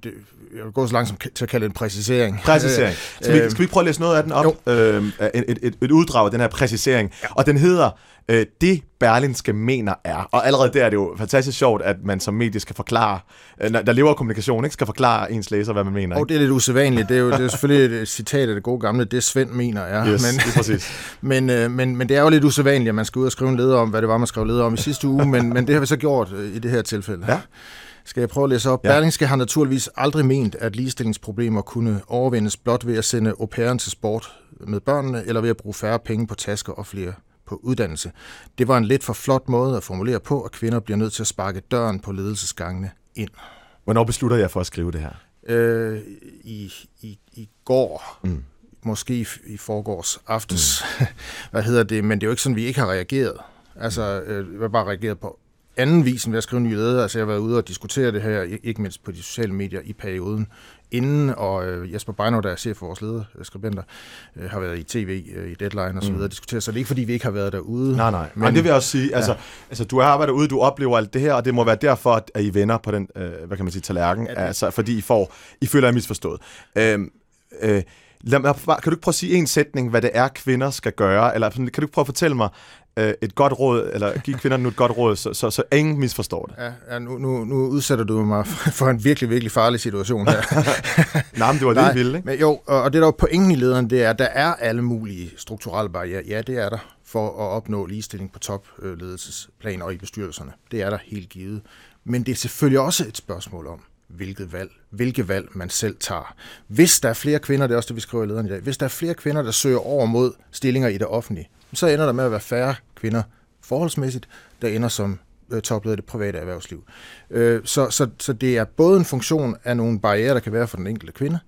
det, 0.04 0.12
jeg 0.56 0.64
vil 0.64 0.72
gå 0.72 0.86
så 0.86 0.92
langt 0.92 1.08
som 1.08 1.16
til 1.34 1.44
at 1.44 1.48
kalde 1.48 1.64
det 1.64 1.70
en 1.70 1.74
præcisering. 1.74 2.40
Præcisering. 2.44 2.94
Øh, 2.94 3.24
skal, 3.24 3.44
vi, 3.44 3.50
skal 3.50 3.62
vi 3.62 3.66
prøve 3.66 3.82
at 3.82 3.86
læse 3.86 4.00
noget 4.00 4.16
af 4.16 4.22
den 4.22 4.32
op? 4.32 4.68
Øh, 4.68 5.04
et, 5.34 5.44
et, 5.48 5.58
et, 5.62 5.74
et 5.82 5.90
uddrag 5.90 6.24
af 6.24 6.30
den 6.30 6.40
her 6.40 6.48
præcisering. 6.48 7.12
Ja. 7.22 7.28
Og 7.30 7.46
den 7.46 7.58
hedder, 7.58 7.90
øh, 8.28 8.46
det 8.60 8.82
Berlinske 9.00 9.52
mener 9.52 9.94
er. 10.04 10.28
Og 10.32 10.46
allerede 10.46 10.72
der 10.72 10.84
er 10.84 10.90
det 10.90 10.96
jo 10.96 11.14
fantastisk 11.18 11.58
sjovt, 11.58 11.82
at 11.82 11.96
man 12.04 12.20
som 12.20 12.34
medie 12.34 12.60
skal 12.60 12.76
forklare, 12.76 13.18
øh, 13.60 13.72
der 13.72 13.92
lever 13.92 14.14
kommunikation, 14.14 14.64
ikke 14.64 14.74
skal 14.74 14.86
forklare 14.86 15.32
ens 15.32 15.50
læser, 15.50 15.72
hvad 15.72 15.84
man 15.84 15.92
mener. 15.92 16.16
Og 16.16 16.28
det 16.28 16.34
er 16.34 16.38
lidt 16.38 16.50
usædvanligt. 16.50 17.08
Det 17.08 17.16
er 17.16 17.20
jo, 17.20 17.30
det 17.30 17.40
er 17.40 17.48
selvfølgelig 17.48 18.00
et 18.00 18.08
citat 18.08 18.48
af 18.48 18.54
det 18.54 18.64
gode 18.64 18.80
gamle, 18.80 19.04
det 19.04 19.22
Svend 19.22 19.50
mener 19.50 19.80
er. 19.80 20.06
Yes, 20.06 20.22
men, 20.22 20.52
præcis. 20.54 20.90
men, 21.20 21.50
øh, 21.50 21.70
men, 21.70 21.96
men 21.96 22.08
det 22.08 22.16
er 22.16 22.22
jo 22.22 22.28
lidt 22.28 22.44
usædvanligt, 22.44 22.88
at 22.88 22.94
man 22.94 23.04
skal 23.04 23.20
ud 23.20 23.26
og 23.26 23.32
skrive 23.32 23.50
en 23.50 23.56
leder 23.56 23.76
om, 23.76 23.90
hvad 23.90 24.00
det 24.00 24.08
var, 24.08 24.18
man 24.18 24.26
skrev 24.26 24.44
leder 24.44 24.64
om 24.64 24.74
i 24.74 24.76
sidste 24.76 25.08
uge, 25.08 25.26
men, 25.26 25.54
men 25.54 25.66
det 25.66 25.74
har 25.74 25.80
vi 25.80 25.86
så 25.86 25.96
gjort 25.96 26.32
øh, 26.32 26.56
i 26.56 26.58
det 26.58 26.70
her 26.70 26.82
tilfælde. 26.82 27.24
Ja. 27.28 27.40
Skal 28.04 28.20
jeg 28.20 28.28
prøve 28.28 28.44
at 28.44 28.50
læse 28.50 28.70
op? 28.70 28.84
Ja. 28.84 28.92
Berlingske 28.92 29.26
har 29.26 29.36
naturligvis 29.36 29.88
aldrig 29.96 30.26
ment, 30.26 30.54
at 30.54 30.76
ligestillingsproblemer 30.76 31.62
kunne 31.62 32.00
overvindes 32.08 32.56
blot 32.56 32.86
ved 32.86 32.98
at 32.98 33.04
sende 33.04 33.30
au 33.30 33.46
pairen 33.46 33.78
til 33.78 33.90
sport 33.90 34.32
med 34.60 34.80
børnene, 34.80 35.22
eller 35.26 35.40
ved 35.40 35.50
at 35.50 35.56
bruge 35.56 35.74
færre 35.74 35.98
penge 35.98 36.26
på 36.26 36.34
tasker 36.34 36.72
og 36.72 36.86
flere 36.86 37.12
på 37.46 37.60
uddannelse. 37.62 38.12
Det 38.58 38.68
var 38.68 38.78
en 38.78 38.84
lidt 38.84 39.04
for 39.04 39.12
flot 39.12 39.48
måde 39.48 39.76
at 39.76 39.82
formulere 39.82 40.20
på, 40.20 40.42
at 40.42 40.52
kvinder 40.52 40.80
bliver 40.80 40.96
nødt 40.96 41.12
til 41.12 41.22
at 41.22 41.26
sparke 41.26 41.60
døren 41.60 42.00
på 42.00 42.12
ledelsesgangene 42.12 42.90
ind. 43.14 43.30
Hvornår 43.84 44.04
beslutter 44.04 44.36
jeg 44.36 44.50
for 44.50 44.60
at 44.60 44.66
skrive 44.66 44.92
det 44.92 45.00
her? 45.00 45.12
Øh, 45.48 46.00
i, 46.44 46.72
i, 47.00 47.18
I 47.32 47.48
går. 47.64 48.18
Mm. 48.22 48.44
Måske 48.82 49.14
i, 49.14 49.26
i 49.46 49.56
forgårs 49.56 50.18
aftes. 50.26 50.84
Mm. 51.00 51.06
Hvad 51.50 51.62
hedder 51.62 51.82
det? 51.82 52.04
Men 52.04 52.20
det 52.20 52.26
er 52.26 52.28
jo 52.28 52.32
ikke 52.32 52.42
sådan, 52.42 52.56
vi 52.56 52.64
ikke 52.64 52.80
har 52.80 52.90
reageret. 52.90 53.36
Altså, 53.76 54.22
øh, 54.22 54.52
vi 54.52 54.58
har 54.60 54.68
bare 54.68 54.84
reageret 54.86 55.18
på 55.18 55.38
anden 55.76 56.04
vis 56.04 56.24
end 56.24 56.32
ved 56.32 56.38
at 56.38 56.42
skrive 56.42 56.62
nye 56.62 56.76
leder. 56.76 57.02
Altså, 57.02 57.18
jeg 57.18 57.26
har 57.26 57.32
været 57.32 57.40
ude 57.40 57.56
og 57.56 57.68
diskutere 57.68 58.12
det 58.12 58.22
her, 58.22 58.58
ikke 58.62 58.82
mindst 58.82 59.04
på 59.04 59.12
de 59.12 59.22
sociale 59.22 59.52
medier 59.52 59.80
i 59.84 59.92
perioden 59.92 60.46
inden, 60.90 61.34
og 61.36 61.66
øh, 61.68 61.92
Jesper 61.92 62.12
Beino, 62.12 62.40
der 62.40 62.50
er 62.50 62.56
chef 62.56 62.76
for 62.76 62.86
vores 62.86 63.00
lederskribenter, 63.00 63.82
øh, 64.36 64.50
har 64.50 64.60
været 64.60 64.78
i 64.78 64.82
tv, 64.82 65.24
øh, 65.36 65.50
i 65.50 65.54
Deadline 65.54 65.98
og 65.98 66.02
så 66.02 66.10
mm. 66.10 66.14
videre, 66.14 66.26
mm. 66.26 66.30
diskuteret, 66.30 66.62
så 66.62 66.70
det 66.70 66.76
er 66.76 66.78
ikke 66.78 66.88
fordi, 66.88 67.04
vi 67.04 67.12
ikke 67.12 67.24
har 67.24 67.32
været 67.32 67.52
derude. 67.52 67.96
Nej, 67.96 68.10
nej, 68.10 68.28
men, 68.34 68.44
men 68.44 68.54
det 68.54 68.64
vil 68.64 68.68
jeg 68.68 68.76
også 68.76 68.88
sige, 68.88 69.14
altså, 69.14 69.32
ja. 69.32 69.38
altså 69.70 69.84
du 69.84 70.00
har 70.00 70.08
arbejdet 70.08 70.32
ude, 70.32 70.48
du 70.48 70.60
oplever 70.60 70.96
alt 70.96 71.12
det 71.12 71.20
her, 71.20 71.32
og 71.32 71.44
det 71.44 71.54
må 71.54 71.64
være 71.64 71.78
derfor, 71.80 72.12
at 72.12 72.30
I 72.40 72.54
vender 72.54 72.78
på 72.78 72.90
den, 72.90 73.08
øh, 73.16 73.30
hvad 73.46 73.56
kan 73.56 73.64
man 73.64 73.72
sige, 73.72 73.82
tallerken, 73.82 74.26
ja, 74.26 74.32
altså, 74.32 74.70
fordi 74.70 74.98
I 74.98 75.00
får, 75.00 75.34
I 75.60 75.66
føler 75.66 75.88
jer 75.88 75.94
misforstået. 75.94 76.40
Øh, 76.76 77.00
øh, 77.62 77.82
Lad 78.20 78.38
mig, 78.38 78.54
kan 78.54 78.76
du 78.84 78.90
ikke 78.90 79.02
prøve 79.02 79.10
at 79.10 79.14
sige 79.14 79.34
en 79.34 79.46
sætning, 79.46 79.90
hvad 79.90 80.02
det 80.02 80.10
er, 80.14 80.28
kvinder 80.28 80.70
skal 80.70 80.92
gøre? 80.92 81.34
Eller 81.34 81.50
kan 81.50 81.66
du 81.66 81.80
ikke 81.82 81.86
prøve 81.86 82.02
at 82.02 82.06
fortælle 82.06 82.36
mig 82.36 82.48
øh, 82.96 83.14
et 83.22 83.34
godt 83.34 83.58
råd, 83.58 83.90
eller 83.92 84.18
give 84.18 84.38
kvinderne 84.38 84.62
nu 84.62 84.68
et 84.68 84.76
godt 84.76 84.96
råd, 84.96 85.16
så, 85.16 85.34
så, 85.34 85.50
så 85.50 85.62
ingen 85.72 86.00
misforstår 86.00 86.46
det? 86.46 86.54
Ja, 86.64 86.94
ja 86.94 86.98
nu, 86.98 87.18
nu, 87.18 87.44
nu 87.44 87.54
udsætter 87.54 88.04
du 88.04 88.24
mig 88.24 88.46
for 88.78 88.86
en 88.86 89.04
virkelig, 89.04 89.30
virkelig 89.30 89.52
farlig 89.52 89.80
situation 89.80 90.28
her. 90.28 90.40
Nej, 91.38 91.52
men 91.52 91.58
det 91.58 91.66
var 91.66 91.74
det, 91.74 91.92
du 91.92 91.98
ville, 91.98 92.18
ikke? 92.18 92.26
Men 92.26 92.38
jo, 92.38 92.60
og 92.66 92.92
det 92.92 93.02
der 93.02 93.08
er 93.08 93.12
på 93.12 93.26
ingen 93.26 93.50
i 93.50 93.54
lederen, 93.54 93.90
det 93.90 94.02
er, 94.02 94.10
at 94.10 94.18
der 94.18 94.24
er 94.24 94.54
alle 94.54 94.82
mulige 94.82 95.30
strukturelle 95.36 95.90
barriere. 95.90 96.22
Ja, 96.28 96.42
det 96.42 96.58
er 96.58 96.68
der 96.68 96.78
for 97.04 97.28
at 97.28 97.56
opnå 97.56 97.86
ligestilling 97.86 98.32
på 98.32 98.38
topledelsesplan 98.38 99.82
og 99.82 99.94
i 99.94 99.96
bestyrelserne. 99.96 100.52
Det 100.70 100.82
er 100.82 100.90
der 100.90 100.98
helt 101.04 101.28
givet. 101.28 101.62
Men 102.04 102.22
det 102.22 102.32
er 102.32 102.36
selvfølgelig 102.36 102.80
også 102.80 103.04
et 103.08 103.16
spørgsmål 103.16 103.66
om, 103.66 103.80
hvilket 104.08 104.52
valg, 104.52 104.70
hvilke 104.90 105.28
valg 105.28 105.48
man 105.52 105.70
selv 105.70 105.96
tager. 106.00 106.34
Hvis 106.66 107.00
der 107.00 107.08
er 107.08 107.14
flere 107.14 107.38
kvinder, 107.38 107.66
det 107.66 107.74
er 107.74 107.76
også 107.76 107.88
det, 107.88 107.96
vi 107.96 108.00
skriver 108.00 108.24
i 108.24 108.26
lederen 108.26 108.46
i 108.46 108.48
dag, 108.48 108.60
hvis 108.60 108.78
der 108.78 108.84
er 108.84 108.90
flere 108.90 109.14
kvinder, 109.14 109.42
der 109.42 109.50
søger 109.50 109.78
over 109.78 110.06
mod 110.06 110.32
stillinger 110.50 110.88
i 110.88 110.98
det 110.98 111.06
offentlige, 111.06 111.48
så 111.72 111.86
ender 111.86 112.06
der 112.06 112.12
med 112.12 112.24
at 112.24 112.30
være 112.30 112.40
færre 112.40 112.74
kvinder 112.94 113.22
forholdsmæssigt, 113.62 114.28
der 114.62 114.68
ender 114.68 114.88
som 114.88 115.18
øh, 115.50 115.62
topleder 115.62 115.92
i 115.92 115.96
det 115.96 116.04
private 116.04 116.38
erhvervsliv. 116.38 116.84
Øh, 117.30 117.60
så, 117.64 117.90
så, 117.90 118.08
så 118.18 118.32
det 118.32 118.56
er 118.56 118.64
både 118.64 118.98
en 118.98 119.04
funktion 119.04 119.56
af 119.64 119.76
nogle 119.76 120.00
barriere, 120.00 120.34
der 120.34 120.40
kan 120.40 120.52
være 120.52 120.66
for 120.66 120.76
den 120.76 120.86
enkelte 120.86 121.12
kvinde, 121.12 121.38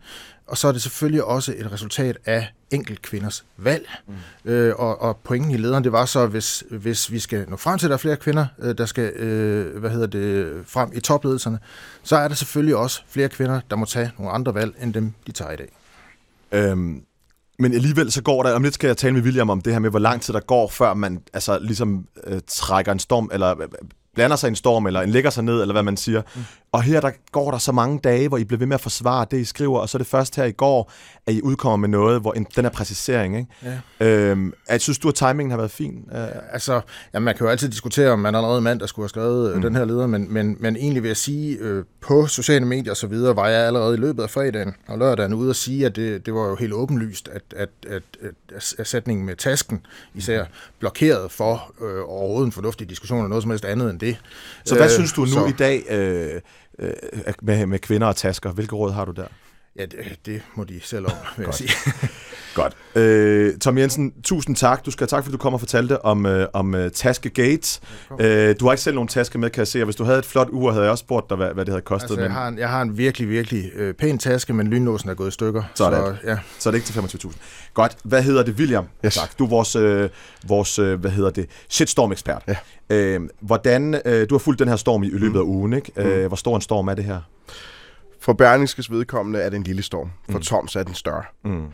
og 0.47 0.59
så 0.59 0.69
er 0.69 0.73
det 0.73 0.83
selvfølgelig 0.83 1.25
også 1.25 1.55
et 1.57 1.73
resultat 1.73 2.19
af 2.25 2.47
enkelt 2.71 3.03
kvinders 3.03 3.45
valg. 3.57 3.89
Mm. 4.07 4.51
Øh, 4.51 4.75
og, 4.77 5.03
og 5.03 5.17
pointen 5.17 5.51
i 5.51 5.57
lederen, 5.57 5.85
det 5.85 5.93
var 5.93 6.05
så, 6.05 6.27
hvis, 6.27 6.65
hvis 6.71 7.13
vi 7.13 7.19
skal 7.19 7.45
nå 7.49 7.57
frem 7.57 7.79
til, 7.79 7.87
at 7.87 7.91
der 7.91 7.97
er 7.97 7.99
flere 7.99 8.17
kvinder, 8.17 8.47
der 8.79 8.87
skal 8.87 9.13
øh, 9.13 9.77
hvad 9.77 9.91
hedder 9.91 10.07
det, 10.07 10.63
frem 10.67 10.91
i 10.95 11.01
topledelserne, 11.01 11.59
så 12.03 12.17
er 12.17 12.29
der 12.29 12.35
selvfølgelig 12.35 12.77
også 12.77 13.03
flere 13.09 13.29
kvinder, 13.29 13.61
der 13.71 13.77
må 13.77 13.85
tage 13.85 14.11
nogle 14.19 14.33
andre 14.33 14.55
valg, 14.55 14.75
end 14.83 14.95
dem, 14.95 15.13
de 15.27 15.33
tager 15.33 15.51
i 15.51 15.57
dag. 15.57 15.69
Øhm, 16.53 17.03
men 17.59 17.75
alligevel 17.75 18.13
så 18.13 18.23
går 18.23 18.43
der, 18.43 18.53
om 18.53 18.63
lidt 18.63 18.75
skal 18.75 18.87
jeg 18.87 18.97
tale 18.97 19.15
med 19.15 19.23
William 19.23 19.51
om 19.51 19.61
det 19.61 19.73
her 19.73 19.81
med, 19.81 19.91
hvor 19.91 19.99
lang 19.99 20.23
tid 20.23 20.35
der 20.35 20.41
går, 20.41 20.69
før 20.69 20.95
man 20.95 21.23
altså 21.33 21.59
ligesom 21.59 22.07
øh, 22.27 22.41
trækker 22.47 22.93
en 22.93 22.99
storm, 22.99 23.31
eller 23.33 23.61
øh, 23.61 23.69
blander 24.19 24.37
sig 24.37 24.49
i 24.49 24.51
en 24.51 24.57
storm, 24.57 24.87
eller 24.87 25.01
en 25.01 25.11
lægger 25.11 25.31
sig 25.31 25.45
ned, 25.45 25.61
eller 25.61 25.75
hvad 25.75 25.83
man 25.83 25.97
siger. 25.97 26.23
Mm. 26.35 26.43
Og 26.73 26.83
her 26.83 27.01
der 27.01 27.11
går 27.33 27.51
der 27.51 27.59
så 27.59 27.73
mange 27.73 28.01
dage, 28.05 28.29
hvor 28.29 28.39
I 28.39 28.45
bliver 28.45 28.59
ved 28.59 28.67
med 28.67 28.75
at 28.75 28.81
forsvare 28.81 29.27
det, 29.31 29.41
I 29.41 29.45
skriver, 29.45 29.79
og 29.79 29.89
så 29.89 29.97
er 29.97 30.01
det 30.01 30.07
først 30.07 30.37
her 30.37 30.45
i 30.45 30.53
går, 30.53 30.93
at 31.27 31.35
I 31.35 31.43
udkommer 31.43 31.77
med 31.77 31.89
noget, 31.89 32.21
hvor 32.21 32.33
en, 32.33 32.47
den 32.57 32.65
her 32.65 32.71
præcisering, 32.71 33.37
ikke? 33.37 33.81
Ja. 34.01 34.07
Øhm, 34.07 34.53
jeg 34.71 34.81
synes 34.81 34.99
du, 34.99 35.09
at 35.09 35.15
timingen 35.15 35.51
har 35.51 35.57
været 35.57 35.71
fin? 35.71 36.05
Ja, 36.13 36.27
altså, 36.53 36.81
ja, 37.15 37.19
man 37.19 37.35
kan 37.37 37.47
jo 37.47 37.51
altid 37.51 37.69
diskutere, 37.69 38.11
om 38.11 38.19
man 38.19 38.35
allerede 38.35 38.61
mand, 38.61 38.81
der 38.81 38.87
skulle 38.87 39.05
have 39.05 39.09
skrevet 39.09 39.51
øh, 39.51 39.57
mm. 39.57 39.63
den 39.63 39.77
her 39.77 39.85
leder, 39.85 40.07
men, 40.07 40.33
men, 40.33 40.57
men 40.61 40.77
egentlig 40.77 41.03
vil 41.03 41.09
jeg 41.09 41.17
sige, 41.17 41.57
øh, 41.61 41.85
på 42.01 42.27
sociale 42.27 42.65
medier 42.65 42.91
og 42.91 42.97
så 42.97 43.07
videre, 43.07 43.37
var 43.37 43.49
jeg 43.49 43.67
allerede 43.67 43.95
i 43.95 44.01
løbet 44.01 44.23
af 44.23 44.31
fredagen 44.31 44.75
og 44.89 44.99
lørdagen 44.99 45.35
ude 45.35 45.51
og 45.51 45.57
sige, 45.57 45.87
at 45.87 45.97
det, 45.97 46.27
det 46.27 46.35
var 46.35 46.49
jo 46.49 46.57
helt 46.57 46.73
åbenlyst, 46.73 47.29
at, 47.29 47.43
at, 47.57 47.69
at, 47.89 48.03
at, 48.55 48.75
at 48.79 48.87
sætningen 48.87 49.27
med 49.27 49.37
tasken 49.37 49.81
især 50.15 50.45
blokeret 50.79 51.33
for 51.33 51.75
øh, 51.83 52.03
overhovedet 52.07 52.47
en 52.47 52.53
fornuftig 52.53 52.91
diskussion 52.91 53.23
og 53.23 53.29
noget 53.29 53.43
som 53.43 53.51
helst 53.51 53.65
andet 53.65 53.91
end 53.91 54.01
det. 54.01 54.08
Så 54.65 54.75
hvad 54.75 54.87
øh, 54.87 54.91
synes 54.91 55.13
du 55.13 55.21
nu 55.21 55.27
så, 55.27 55.47
i 55.47 55.53
dag 55.53 55.85
øh, 55.91 56.41
øh, 56.79 56.93
med, 57.43 57.67
med 57.67 57.79
kvinder 57.79 58.07
og 58.07 58.17
tasker? 58.17 58.53
Hvilke 58.53 58.77
råd 58.77 58.93
har 58.93 59.05
du 59.05 59.13
der? 59.13 59.27
Ja, 59.77 59.87
det, 59.87 60.19
det 60.27 60.43
må 60.55 60.65
de 60.65 60.81
selv 60.83 61.07
om, 61.07 61.13
vil 61.37 61.45
jeg 61.45 61.55
sige. 61.55 61.71
Godt. 62.63 62.77
Øh, 62.95 63.59
Tom 63.59 63.79
Jensen, 63.79 64.13
tusind 64.25 64.57
tak. 64.57 64.87
Du 64.87 64.91
skal 64.91 65.05
have 65.05 65.19
tak, 65.19 65.25
fordi 65.25 65.33
du 65.33 65.39
kom 65.39 65.55
og 65.55 65.61
fortalte 65.61 66.05
om, 66.05 66.27
øh, 66.27 66.47
om 66.53 66.75
uh, 66.75 66.81
Taske 66.95 67.31
Gates. 67.31 67.81
Øh, 68.21 68.55
du 68.61 68.65
har 68.65 68.73
ikke 68.73 68.83
selv 68.83 68.95
nogen 68.95 69.09
taske 69.09 69.39
med, 69.39 69.51
kan 69.51 69.61
jeg 69.61 69.69
se. 69.69 69.81
Og 69.81 69.85
hvis 69.85 69.97
du 69.97 70.05
havde 70.05 70.19
et 70.19 70.25
flot 70.25 70.49
ur, 70.51 70.71
havde 70.71 70.85
jeg 70.85 70.91
også 70.91 71.03
spurgt 71.03 71.31
dig, 71.31 71.37
hvad, 71.37 71.55
hvad 71.55 71.65
det 71.65 71.73
havde 71.73 71.83
kostet. 71.83 72.11
Altså, 72.11 72.17
men... 72.17 72.25
jeg, 72.25 72.33
har 72.33 72.49
en, 72.49 72.59
jeg 72.59 72.69
har 72.69 72.83
en 72.83 72.99
virkelig, 72.99 73.29
virkelig 73.29 73.71
øh, 73.75 73.95
pæn 73.95 74.19
taske, 74.19 74.53
men 74.53 74.67
lynlåsen 74.67 75.11
er 75.11 75.15
gået 75.15 75.29
i 75.29 75.31
stykker. 75.31 75.63
Så, 75.75 75.85
så, 75.85 76.29
ja. 76.31 76.39
så 76.59 76.69
er 76.69 76.71
det 76.71 76.79
ikke 76.79 77.09
til 77.09 77.19
25.000. 77.27 77.37
Godt. 77.75 77.97
Hvad 78.05 78.23
hedder 78.23 78.43
det, 78.43 78.55
William? 78.55 78.89
Yes. 79.05 79.15
Tak. 79.15 79.39
Du 79.39 79.45
er 79.45 79.49
vores, 79.49 79.77
øh, 79.77 80.11
vores 80.47 80.79
øh, 80.79 81.01
hvad 81.01 81.11
hedder 81.11 81.31
det, 81.31 81.47
shitstorm-ekspert. 81.69 82.43
Ja. 82.49 82.57
Øh, 82.97 83.21
hvordan, 83.41 84.01
øh, 84.05 84.29
du 84.31 84.35
har 84.35 84.39
fulgt 84.39 84.59
den 84.59 84.69
her 84.69 84.77
storm 84.77 85.03
i 85.03 85.09
løbet 85.09 85.39
af 85.39 85.45
mm. 85.45 85.51
ugen, 85.51 85.73
ikke? 85.73 85.93
Øh, 85.97 86.23
mm. 86.23 86.27
hvor 86.27 86.37
stor 86.37 86.57
en 86.57 86.63
storm 86.63 86.89
er 86.89 86.95
det 86.95 87.05
her? 87.05 87.21
For 88.21 88.33
Berlingskes 88.33 88.91
vedkommende 88.91 89.41
er 89.41 89.51
det 89.51 89.57
en 89.57 89.63
lille 89.63 89.83
storm. 89.83 90.11
For 90.31 90.39
mm. 90.39 90.45
Toms 90.45 90.77
er 90.77 90.83
den 90.83 90.95
større. 90.95 91.23
Mm. 91.45 91.67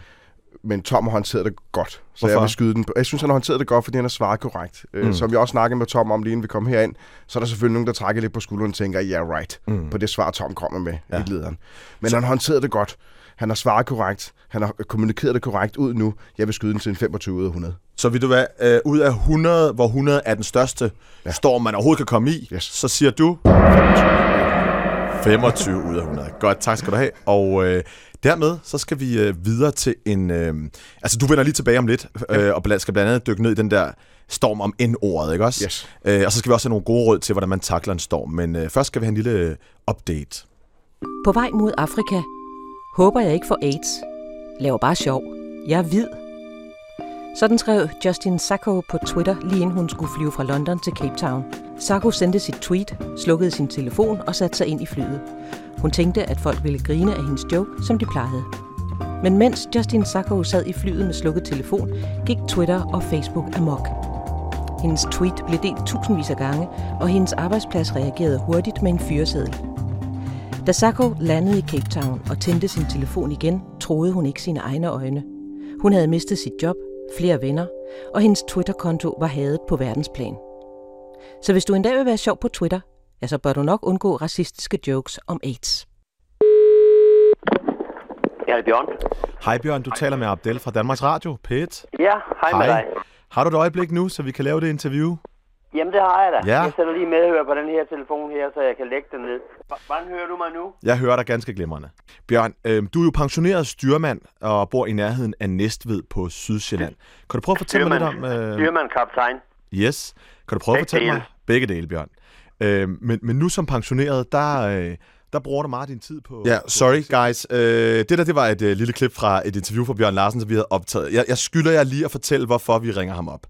Men 0.65 0.83
Tom 0.83 1.05
har 1.05 1.11
håndteret 1.11 1.45
det 1.45 1.55
godt. 1.73 1.91
Så 1.91 2.01
Hvorfor? 2.21 2.33
jeg 2.33 2.41
vil 2.43 2.51
skyde 2.51 2.75
den 2.75 2.85
på. 2.85 2.93
Jeg 2.97 3.07
synes, 3.07 3.21
han 3.21 3.31
har 3.31 3.35
håndteret 3.35 3.61
det 3.61 3.67
godt, 3.69 3.85
fordi 3.85 3.97
han 3.97 4.05
har 4.05 4.09
svaret 4.09 4.41
korrekt. 4.41 4.87
Mm. 4.95 5.13
Som 5.13 5.31
jeg 5.31 5.39
også 5.39 5.53
snakkede 5.53 5.79
med 5.79 5.87
Tom 5.87 6.11
om 6.11 6.23
lige 6.23 6.33
inden 6.33 6.43
vi 6.43 6.49
kom 6.49 6.67
herind, 6.67 6.95
så 7.27 7.39
er 7.39 7.41
der 7.41 7.47
selvfølgelig 7.49 7.73
nogen, 7.73 7.87
der 7.87 7.93
trækker 7.93 8.23
lidt 8.23 8.33
på 8.33 8.41
skulderen 8.41 8.71
og 8.71 8.75
tænker, 8.75 9.01
ja, 9.01 9.17
yeah, 9.17 9.29
right, 9.29 9.61
mm. 9.67 9.91
på 9.91 9.99
det 9.99 10.11
svar, 10.11 10.31
Tom 10.31 10.55
kommer 10.55 10.79
med 10.79 10.95
ja. 11.13 11.19
i 11.19 11.23
lederen. 11.27 11.59
Men 12.01 12.11
så... 12.11 12.17
han 12.17 12.23
har 12.23 12.29
håndteret 12.29 12.63
det 12.63 12.71
godt. 12.71 12.97
Han 13.37 13.49
har 13.51 13.55
svaret 13.55 13.87
korrekt. 13.87 14.33
Han 14.49 14.63
har 14.63 14.75
kommunikeret 14.89 15.35
det 15.35 15.43
korrekt 15.43 15.77
ud 15.77 15.95
nu. 15.95 16.15
Jeg 16.39 16.47
vil 16.47 16.55
skyde 16.55 16.73
den 16.73 16.81
til 16.81 16.91
en 16.91 16.97
25 16.97 17.35
ud 17.35 17.43
af 17.45 17.47
100. 17.49 17.75
Så 17.97 18.09
vil 18.09 18.23
du 18.23 18.27
være 18.27 18.47
øh, 18.61 18.81
ud 18.85 18.99
af 18.99 19.09
100, 19.11 19.73
hvor 19.73 19.87
100 19.87 20.23
er 20.25 20.35
den 20.35 20.45
største 20.45 20.91
ja. 21.27 21.33
storm, 21.33 21.63
man 21.63 21.75
overhovedet 21.75 21.99
kan 21.99 22.07
komme 22.07 22.31
i, 22.31 22.49
Yes. 22.53 22.65
så 22.65 22.89
siger 22.89 23.11
du 23.11 23.39
25 25.25 25.85
ud 25.91 25.97
af 25.97 26.01
100. 26.01 26.31
Godt, 26.41 26.61
tak 26.61 26.79
skal 26.79 26.93
du 26.93 26.97
have. 26.97 27.11
Og 27.27 27.67
øh, 27.67 27.83
dermed 28.25 28.59
så 28.63 28.79
skal 28.79 29.01
vi 29.01 29.19
øh, 29.19 29.47
videre 29.47 29.71
til 29.71 29.95
en... 30.07 30.31
Øh, 30.31 30.55
altså, 31.03 31.19
du 31.19 31.27
vender 31.27 31.45
lige 31.45 31.55
tilbage 31.55 31.79
om 31.79 31.87
lidt, 31.87 32.07
øh, 32.31 32.55
og 32.55 32.63
blandt, 32.63 32.83
skal 32.83 32.95
blandt 32.95 33.09
andet 33.11 33.27
dykke 33.27 33.43
ned 33.43 33.51
i 33.51 33.55
den 33.55 33.71
der 33.71 33.91
storm 34.29 34.61
om 34.61 34.75
N-ordet, 34.81 35.33
ikke 35.33 35.45
også? 35.45 35.65
Yes. 35.65 35.89
Øh, 36.05 36.23
og 36.27 36.33
så 36.33 36.39
skal 36.39 36.51
vi 36.51 36.55
også 36.55 36.69
have 36.69 36.71
nogle 36.71 36.85
gode 36.85 37.05
råd 37.05 37.19
til, 37.19 37.33
hvordan 37.33 37.49
man 37.49 37.61
takler 37.61 37.93
en 37.93 37.99
storm. 37.99 38.31
Men 38.31 38.57
øh, 38.57 38.69
først 38.69 38.87
skal 38.87 39.03
vi 39.03 39.05
have 39.05 39.17
en 39.19 39.23
lille 39.23 39.31
øh, 39.31 39.57
update. 39.91 40.45
På 41.25 41.33
vej 41.33 41.51
mod 41.51 41.73
Afrika. 41.79 42.23
Håber 42.97 43.21
jeg 43.21 43.35
ikke 43.35 43.47
får 43.47 43.59
AIDS. 43.63 43.89
Laver 44.61 44.79
bare 44.79 44.95
sjov. 44.95 45.23
Jeg 45.69 45.79
er 45.79 45.83
hvid. 45.83 46.24
Sådan 47.37 47.59
skrev 47.59 47.89
Justin 48.05 48.39
Sacco 48.39 48.81
på 48.89 48.99
Twitter, 49.07 49.37
lige 49.43 49.63
inden 49.63 49.77
hun 49.77 49.89
skulle 49.89 50.11
flyve 50.17 50.33
fra 50.33 50.45
London 50.45 50.79
til 50.79 50.93
Cape 50.93 51.17
Town. 51.17 51.45
Sacco 51.79 52.11
sendte 52.11 52.39
sit 52.39 52.55
tweet, 52.55 52.97
slukkede 53.17 53.51
sin 53.51 53.69
telefon 53.69 54.21
og 54.27 54.35
satte 54.35 54.57
sig 54.57 54.67
ind 54.67 54.83
i 54.83 54.87
flyet. 54.87 55.21
Hun 55.79 55.91
tænkte, 55.91 56.31
at 56.31 56.41
folk 56.41 56.65
ville 56.65 56.79
grine 56.79 57.15
af 57.15 57.25
hendes 57.25 57.47
joke, 57.53 57.71
som 57.87 57.99
de 57.99 58.07
plejede. 58.07 58.45
Men 59.23 59.39
mens 59.39 59.69
Justin 59.75 60.05
Sacco 60.05 60.43
sad 60.43 60.67
i 60.67 60.73
flyet 60.73 61.07
med 61.07 61.15
slukket 61.15 61.45
telefon, 61.45 61.91
gik 62.27 62.39
Twitter 62.49 62.83
og 62.83 63.03
Facebook 63.03 63.57
amok. 63.57 63.89
Hendes 64.83 65.07
tweet 65.13 65.45
blev 65.47 65.59
delt 65.63 65.87
tusindvis 65.87 66.31
af 66.31 66.37
gange, 66.37 66.69
og 67.01 67.09
hendes 67.09 67.33
arbejdsplads 67.33 67.97
reagerede 67.97 68.41
hurtigt 68.47 68.83
med 68.83 68.93
en 68.93 68.99
fyreseddel. 68.99 69.57
Da 70.67 70.73
Sacco 70.73 71.15
landede 71.21 71.59
i 71.59 71.63
Cape 71.63 71.91
Town 71.91 72.23
og 72.31 72.41
tændte 72.41 72.69
sin 72.69 72.85
telefon 72.85 73.33
igen, 73.33 73.63
troede 73.81 74.13
hun 74.13 74.27
ikke 74.27 74.43
sine 74.43 74.61
egne 74.61 74.89
øjne. 74.89 75.23
Hun 75.81 75.93
havde 75.93 76.09
mistet 76.09 76.39
sit 76.39 76.53
job, 76.63 76.77
flere 77.19 77.43
venner, 77.43 77.67
og 78.15 78.21
hendes 78.21 78.43
Twitter-konto 78.43 79.17
var 79.21 79.27
hadet 79.27 79.61
på 79.69 79.77
verdensplan. 79.77 80.37
Så 81.43 81.53
hvis 81.53 81.65
du 81.65 81.75
en 81.75 81.83
dag 81.83 81.97
vil 81.97 82.07
være 82.07 82.17
sjov 82.17 82.39
på 82.41 82.49
Twitter, 82.49 82.81
ja, 83.23 83.27
så 83.27 83.39
bør 83.39 83.53
du 83.53 83.63
nok 83.63 83.87
undgå 83.87 84.17
racistiske 84.17 84.79
jokes 84.89 85.21
om 85.27 85.41
AIDS. 85.45 85.87
Ja, 88.49 88.53
det 88.57 88.61
er 88.61 88.65
Bjørn. 88.65 88.87
Hej 89.45 89.59
Bjørn, 89.59 89.83
du 89.83 89.91
taler 89.91 90.17
med 90.17 90.27
Abdel 90.27 90.59
fra 90.59 90.71
Danmarks 90.71 91.03
Radio, 91.03 91.37
P1. 91.49 91.85
Ja, 91.99 92.15
hej, 92.41 92.59
med 92.59 92.67
dig. 92.69 92.85
Har 93.31 93.45
du 93.45 93.51
et 93.51 93.55
øjeblik 93.55 93.91
nu, 93.91 94.09
så 94.09 94.23
vi 94.23 94.33
kan 94.33 94.45
lave 94.45 94.61
det 94.61 94.69
interview? 94.69 95.17
Jamen, 95.75 95.93
det 95.93 96.01
har 96.01 96.23
jeg 96.25 96.33
da. 96.33 96.51
Ja. 96.53 96.61
Jeg 96.63 96.73
sætter 96.77 96.93
lige 96.93 97.07
medhør 97.07 97.45
på 97.45 97.55
den 97.55 97.69
her 97.69 97.85
telefon 97.85 98.31
her, 98.31 98.47
så 98.55 98.61
jeg 98.61 98.77
kan 98.77 98.87
lægge 98.89 99.09
den 99.13 99.21
ned. 99.21 99.41
Hvordan 99.87 100.07
hører 100.09 100.27
du 100.27 100.37
mig 100.37 100.51
nu? 100.55 100.73
Jeg 100.83 100.99
hører 100.99 101.17
dig 101.17 101.27
ganske 101.27 101.55
glimrende. 101.55 101.89
Bjørn, 102.29 102.55
øh, 102.65 102.83
du 102.95 103.01
er 103.01 103.05
jo 103.05 103.11
pensioneret 103.15 103.67
styrmand 103.67 104.21
og 104.41 104.71
bor 104.71 104.87
i 104.87 104.93
nærheden 104.93 105.35
af 105.41 105.51
Næstved 105.51 106.03
på 106.11 106.29
Sydsjælland. 106.29 106.95
Kan 107.31 107.41
du 107.41 107.45
prøve 107.45 107.55
at 107.55 107.59
fortælle 107.59 107.89
mig 107.89 108.01
lidt 108.01 108.09
om... 108.09 108.25
Øh, 108.25 108.55
Styrmand, 108.55 108.89
kaptajn. 108.97 109.37
yes. 109.73 110.15
Kan 110.49 110.59
du 110.59 110.65
prøve 110.65 110.77
at 110.77 110.81
Begge 110.81 110.87
fortælle 110.91 111.07
dele. 111.07 111.19
mig... 111.19 111.23
Begge 111.47 111.67
dele, 111.67 111.87
Bjørn. 111.89 112.09
Øh, 112.61 112.89
men, 113.03 113.19
men 113.23 113.37
nu 113.37 113.49
som 113.49 113.67
pensioneret, 113.67 114.33
der, 114.33 114.61
øh, 114.61 114.97
der 115.33 115.39
bruger 115.39 115.63
du 115.63 115.69
meget 115.69 115.89
din 115.89 115.99
tid 116.01 116.21
på... 116.21 116.43
Ja, 116.47 116.59
sorry 116.69 117.03
guys. 117.27 117.47
Øh, 117.51 117.59
det 118.09 118.19
der, 118.19 118.25
det 118.25 118.35
var 118.35 118.47
et 118.47 118.63
øh, 118.63 118.77
lille 118.77 118.93
klip 118.93 119.13
fra 119.15 119.43
et 119.49 119.57
interview 119.57 119.85
fra 119.85 119.95
Bjørn 119.95 120.15
Larsen, 120.15 120.41
som 120.41 120.49
vi 120.49 120.55
havde 120.55 120.67
optaget. 120.71 121.13
Jeg, 121.13 121.25
jeg 121.29 121.39
skylder 121.39 121.71
jer 121.73 121.85
lige 121.85 122.05
at 122.05 122.11
fortælle, 122.11 122.47
hvorfor 122.47 122.79
vi 122.79 122.91
ringer 122.91 123.15
ham 123.15 123.29
op. 123.29 123.41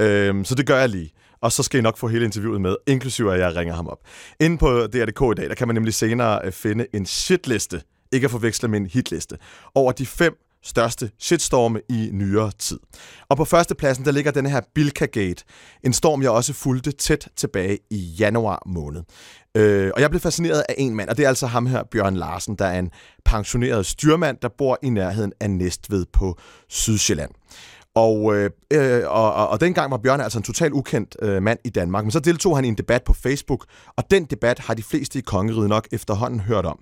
Øh, 0.00 0.44
så 0.44 0.54
det 0.54 0.66
gør 0.66 0.76
jeg 0.78 0.88
lige. 0.88 1.10
Og 1.40 1.52
så 1.52 1.62
skal 1.62 1.78
I 1.78 1.82
nok 1.82 1.98
få 1.98 2.08
hele 2.08 2.24
interviewet 2.24 2.60
med, 2.60 2.76
inklusive 2.86 3.34
at 3.34 3.40
jeg 3.40 3.56
ringer 3.56 3.74
ham 3.74 3.88
op. 3.88 3.98
Inde 4.40 4.58
på 4.58 4.86
DRDK 4.86 5.38
i 5.38 5.40
dag, 5.40 5.48
der 5.48 5.54
kan 5.54 5.68
man 5.68 5.74
nemlig 5.74 5.94
senere 5.94 6.40
øh, 6.44 6.52
finde 6.52 6.86
en 6.94 7.06
shitliste, 7.06 7.82
ikke 8.12 8.24
at 8.24 8.30
forveksle 8.30 8.68
med 8.68 8.80
en 8.80 8.86
hitliste, 8.86 9.36
over 9.74 9.92
de 9.92 10.06
fem 10.06 10.38
største 10.62 11.10
shitstorme 11.18 11.80
i 11.88 12.10
nyere 12.12 12.50
tid. 12.58 12.78
Og 13.28 13.36
på 13.36 13.44
førstepladsen, 13.44 14.04
der 14.04 14.10
ligger 14.12 14.30
den 14.30 14.46
her 14.46 14.60
Bilka-gate. 14.74 15.44
En 15.84 15.92
storm, 15.92 16.22
jeg 16.22 16.30
også 16.30 16.52
fulgte 16.52 16.92
tæt 16.92 17.28
tilbage 17.36 17.78
i 17.90 17.96
januar 17.96 18.62
måned. 18.66 19.02
Øh, 19.54 19.90
og 19.94 20.00
jeg 20.00 20.10
blev 20.10 20.20
fascineret 20.20 20.64
af 20.68 20.74
en 20.78 20.94
mand, 20.94 21.08
og 21.08 21.16
det 21.16 21.24
er 21.24 21.28
altså 21.28 21.46
ham 21.46 21.66
her, 21.66 21.82
Bjørn 21.82 22.16
Larsen, 22.16 22.54
der 22.54 22.66
er 22.66 22.78
en 22.78 22.90
pensioneret 23.24 23.86
styrmand, 23.86 24.36
der 24.42 24.48
bor 24.58 24.78
i 24.82 24.90
nærheden 24.90 25.32
af 25.40 25.50
Næstved 25.50 26.06
på 26.12 26.38
Sydsjælland. 26.68 27.30
Og, 27.98 28.36
øh, 28.36 28.50
øh, 28.72 29.02
og, 29.06 29.34
og, 29.34 29.48
og 29.48 29.60
dengang 29.60 29.90
var 29.90 29.96
Bjørn 29.96 30.20
altså 30.20 30.38
en 30.38 30.42
total 30.42 30.72
ukendt 30.72 31.16
øh, 31.22 31.42
mand 31.42 31.58
i 31.64 31.68
Danmark. 31.68 32.04
Men 32.04 32.10
så 32.10 32.20
deltog 32.20 32.56
han 32.56 32.64
i 32.64 32.68
en 32.68 32.74
debat 32.74 33.04
på 33.04 33.12
Facebook, 33.12 33.66
og 33.96 34.04
den 34.10 34.24
debat 34.24 34.58
har 34.58 34.74
de 34.74 34.82
fleste 34.82 35.18
i 35.18 35.22
kongeriget 35.22 35.68
nok 35.68 35.88
efterhånden 35.92 36.40
hørt 36.40 36.66
om. 36.66 36.78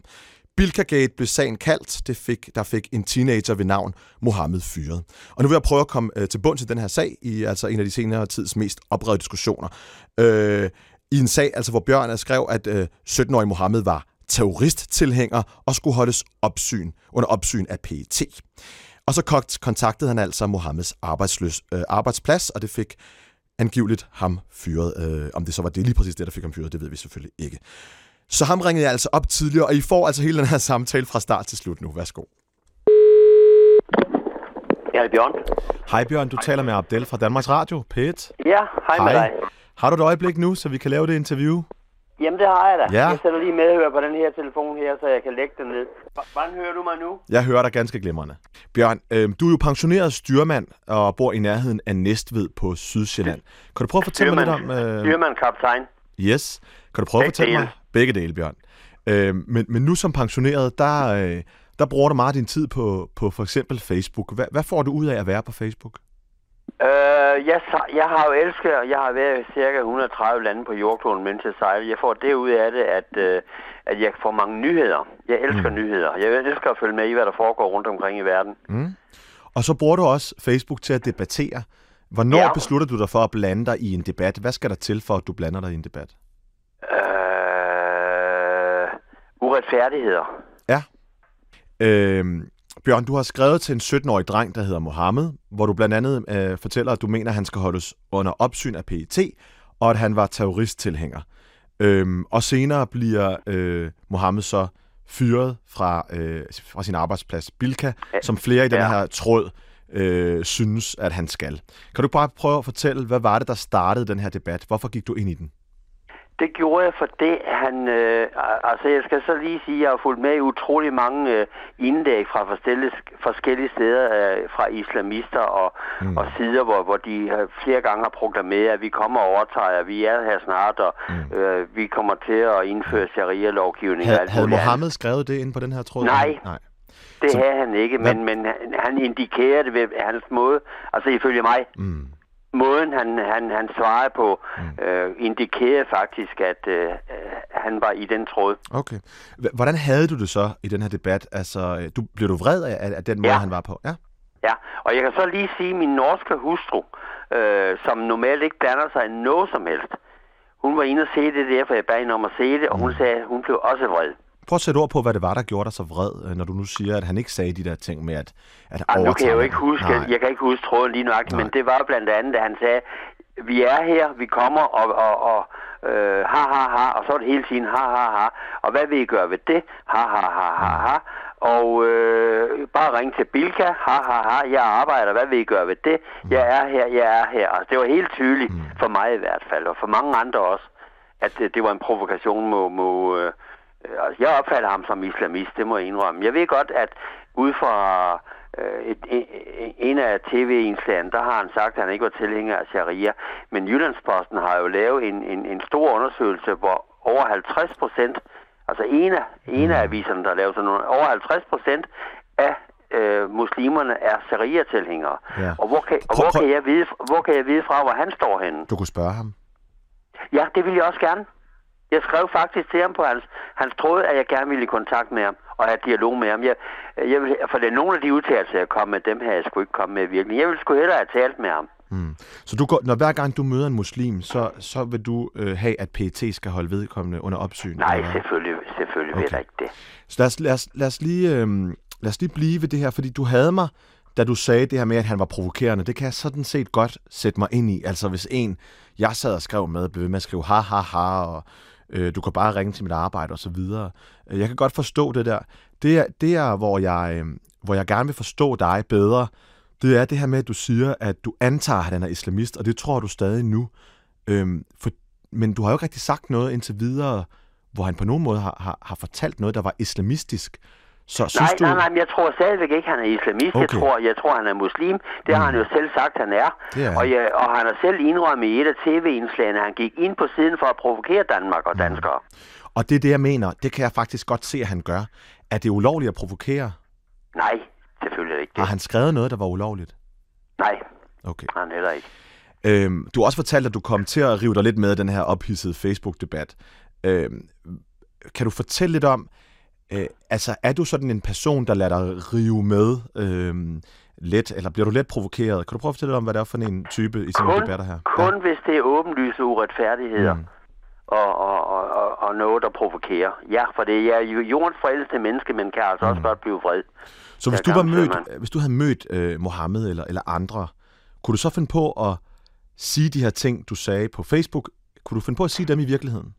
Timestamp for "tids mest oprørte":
8.26-9.18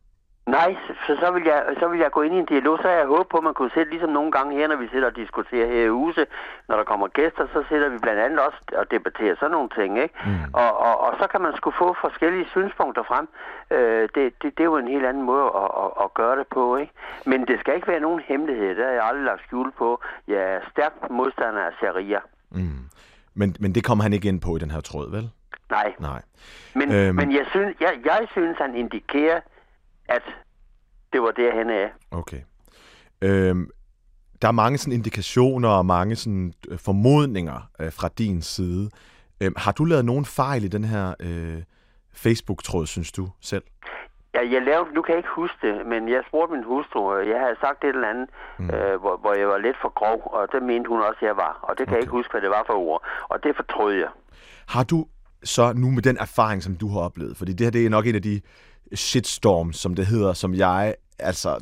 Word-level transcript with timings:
Nej, 0.56 0.76
så, 1.06 1.16
så, 1.22 1.30
vil 1.34 1.44
jeg, 1.44 1.60
så 1.80 1.88
vil 1.88 2.00
jeg 2.00 2.10
gå 2.10 2.22
ind 2.22 2.34
i 2.34 2.38
en 2.38 2.50
dialog. 2.54 2.78
Så 2.82 2.88
jeg 2.88 3.06
håbet 3.06 3.28
på, 3.28 3.36
at 3.36 3.44
man 3.44 3.54
kunne 3.54 3.70
sætte 3.74 3.90
ligesom 3.90 4.10
nogle 4.10 4.32
gange 4.32 4.56
her, 4.58 4.68
når 4.68 4.76
vi 4.76 4.88
sidder 4.92 5.06
og 5.06 5.16
diskuterer 5.16 5.66
her 5.66 5.84
i 5.84 5.88
huset. 5.88 6.26
Når 6.68 6.76
der 6.76 6.84
kommer 6.84 7.08
gæster, 7.08 7.46
så 7.52 7.64
sidder 7.68 7.88
vi 7.88 7.98
blandt 7.98 8.20
andet 8.20 8.38
også 8.46 8.58
og 8.80 8.90
debatterer 8.90 9.34
sådan 9.34 9.50
nogle 9.50 9.70
ting. 9.78 9.90
Ikke? 10.04 10.14
Mm. 10.26 10.54
Og, 10.62 10.70
og, 10.86 10.94
og 11.06 11.12
så 11.20 11.26
kan 11.32 11.40
man 11.40 11.52
skulle 11.56 11.76
få 11.78 11.96
forskellige 12.00 12.46
synspunkter 12.54 13.02
frem. 13.02 13.28
Øh, 13.70 14.08
det, 14.14 14.24
det, 14.42 14.48
det 14.56 14.60
er 14.60 14.70
jo 14.72 14.76
en 14.76 14.88
helt 14.88 15.06
anden 15.06 15.22
måde 15.22 15.44
at, 15.62 15.70
at, 15.84 15.90
at 16.04 16.14
gøre 16.14 16.38
det 16.38 16.46
på. 16.46 16.76
Ikke? 16.76 16.92
Men 17.26 17.46
det 17.48 17.60
skal 17.60 17.74
ikke 17.74 17.88
være 17.88 18.00
nogen 18.00 18.20
hemmelighed. 18.28 18.68
Det 18.76 18.84
har 18.84 18.92
jeg 18.92 19.04
aldrig 19.04 19.24
lagt 19.24 19.42
skjul 19.46 19.70
på. 19.70 20.00
Jeg 20.28 20.42
er 20.54 20.60
stærkt 20.70 21.10
modstander 21.10 21.62
af 21.62 21.72
sharia. 21.78 22.20
Mm. 22.50 22.82
Men, 23.34 23.56
men 23.60 23.74
det 23.74 23.84
kommer 23.84 24.02
han 24.02 24.12
ikke 24.12 24.28
ind 24.28 24.40
på 24.40 24.56
i 24.56 24.58
den 24.58 24.70
her 24.70 24.80
tråd, 24.80 25.10
vel? 25.10 25.30
Nej. 25.70 25.94
Nej. 25.98 26.22
Men, 26.74 26.92
øhm. 26.92 27.14
men 27.14 27.32
jeg, 27.32 27.46
synes, 27.50 27.76
jeg, 27.80 27.92
jeg 28.04 28.26
synes, 28.30 28.58
han 28.58 28.74
indikerer, 28.74 29.40
at 30.08 30.22
det 31.12 31.22
var 31.22 31.30
det, 31.30 31.52
han 31.52 31.70
er. 31.70 31.88
Okay. 32.10 32.40
Øhm, 33.22 33.70
der 34.42 34.48
er 34.48 34.52
mange 34.52 34.78
sådan 34.78 34.92
indikationer 34.92 35.68
og 35.68 35.86
mange 35.86 36.16
sådan 36.16 36.52
øh, 36.68 36.78
formodninger 36.78 37.70
øh, 37.80 37.92
fra 37.92 38.08
din 38.18 38.42
side. 38.42 38.90
Øhm, 39.42 39.54
har 39.56 39.72
du 39.72 39.84
lavet 39.84 40.04
nogen 40.04 40.24
fejl 40.24 40.64
i 40.64 40.68
den 40.68 40.84
her 40.84 41.14
øh, 41.20 41.62
Facebook-tråd, 42.12 42.86
synes 42.86 43.12
du 43.12 43.28
selv? 43.40 43.62
Ja, 44.34 44.40
jeg 44.52 44.62
lavede, 44.62 44.94
nu 44.94 45.02
kan 45.02 45.12
jeg 45.12 45.18
ikke 45.18 45.34
huske 45.36 45.56
det, 45.62 45.86
men 45.86 46.08
jeg 46.08 46.22
spurgte 46.28 46.54
min 46.54 46.64
hustru, 46.64 47.16
jeg 47.16 47.40
havde 47.40 47.56
sagt 47.60 47.84
et 47.84 47.88
eller 47.88 48.08
andet, 48.08 48.28
mm. 48.58 48.70
øh, 48.70 49.00
hvor, 49.00 49.16
hvor 49.16 49.34
jeg 49.34 49.48
var 49.48 49.58
lidt 49.58 49.76
for 49.82 49.92
grov, 50.00 50.18
og 50.24 50.48
det 50.52 50.62
mente 50.62 50.88
hun 50.88 51.00
også, 51.00 51.20
jeg 51.22 51.36
var. 51.36 51.52
Og 51.62 51.78
det 51.78 51.78
kan 51.78 51.86
okay. 51.86 51.92
jeg 51.92 52.02
ikke 52.02 52.10
huske, 52.10 52.32
hvad 52.32 52.40
det 52.40 52.50
var 52.50 52.64
for 52.66 52.74
ord. 52.74 53.06
Og 53.28 53.42
det 53.44 53.56
fortrød 53.56 53.92
jeg. 53.94 54.08
Har 54.68 54.84
du 54.84 55.06
så 55.44 55.72
nu 55.72 55.90
med 55.90 56.02
den 56.02 56.16
erfaring, 56.16 56.62
som 56.62 56.76
du 56.76 56.88
har 56.88 57.00
oplevet, 57.00 57.36
fordi 57.36 57.52
det 57.52 57.66
her 57.66 57.70
det 57.70 57.86
er 57.86 57.90
nok 57.90 58.06
en 58.06 58.14
af 58.14 58.22
de 58.22 58.40
shitstorm, 58.94 59.72
som 59.72 59.94
det 59.94 60.06
hedder, 60.06 60.32
som 60.32 60.54
jeg 60.54 60.94
altså 61.18 61.58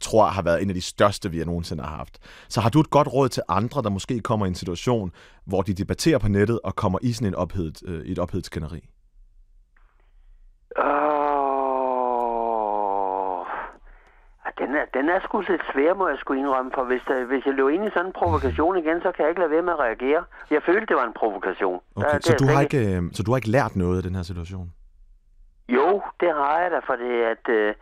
tror 0.00 0.26
har 0.26 0.42
været 0.42 0.62
en 0.62 0.68
af 0.68 0.74
de 0.74 0.80
største, 0.80 1.30
vi 1.30 1.44
nogensinde 1.44 1.82
har 1.82 1.96
haft. 1.96 2.18
Så 2.48 2.60
har 2.60 2.70
du 2.70 2.80
et 2.80 2.90
godt 2.90 3.08
råd 3.12 3.28
til 3.28 3.42
andre, 3.48 3.82
der 3.82 3.90
måske 3.90 4.20
kommer 4.20 4.46
i 4.46 4.48
en 4.48 4.54
situation, 4.54 5.12
hvor 5.44 5.62
de 5.62 5.74
debatterer 5.74 6.18
på 6.18 6.28
nettet 6.28 6.60
og 6.64 6.76
kommer 6.76 6.98
i 7.02 7.12
sådan 7.12 7.28
en 7.28 7.34
ophedet, 7.34 7.82
øh, 7.86 8.00
et 8.04 8.18
ophedet 8.18 8.46
skænderi? 8.46 8.88
Uh, 10.78 10.84
den, 14.58 14.70
er, 14.80 14.84
den 14.98 15.08
er 15.08 15.20
sgu 15.24 15.40
lidt 15.40 15.62
svær, 15.72 15.94
må 15.94 16.08
jeg 16.08 16.18
sgu 16.18 16.34
indrømme, 16.34 16.70
for 16.74 16.84
hvis, 16.84 17.02
der, 17.08 17.24
hvis 17.24 17.46
jeg 17.46 17.54
løber 17.54 17.70
ind 17.70 17.84
i 17.88 17.90
sådan 17.94 18.06
en 18.06 18.12
provokation 18.12 18.76
igen, 18.82 18.96
så 19.02 19.12
kan 19.12 19.22
jeg 19.22 19.30
ikke 19.30 19.40
lade 19.40 19.50
være 19.50 19.62
med 19.62 19.72
at 19.72 19.78
reagere. 19.78 20.24
Jeg 20.50 20.62
følte, 20.66 20.86
det 20.90 20.96
var 20.96 21.06
en 21.10 21.16
provokation. 21.20 21.80
Okay, 21.96 22.08
der, 22.12 22.18
så, 22.20 22.36
du 22.42 22.46
har 22.54 22.60
ikke, 22.60 22.96
øh, 22.96 23.02
så 23.12 23.22
du 23.22 23.30
har 23.30 23.36
ikke 23.36 23.50
lært 23.58 23.76
noget 23.76 23.96
af 23.96 24.02
den 24.02 24.14
her 24.14 24.22
situation? 24.22 24.72
Jo, 25.68 26.02
det 26.20 26.34
har 26.34 26.60
jeg 26.60 26.70
da, 26.70 26.78
fordi 26.78 27.20
at... 27.22 27.48
Øh, 27.48 27.74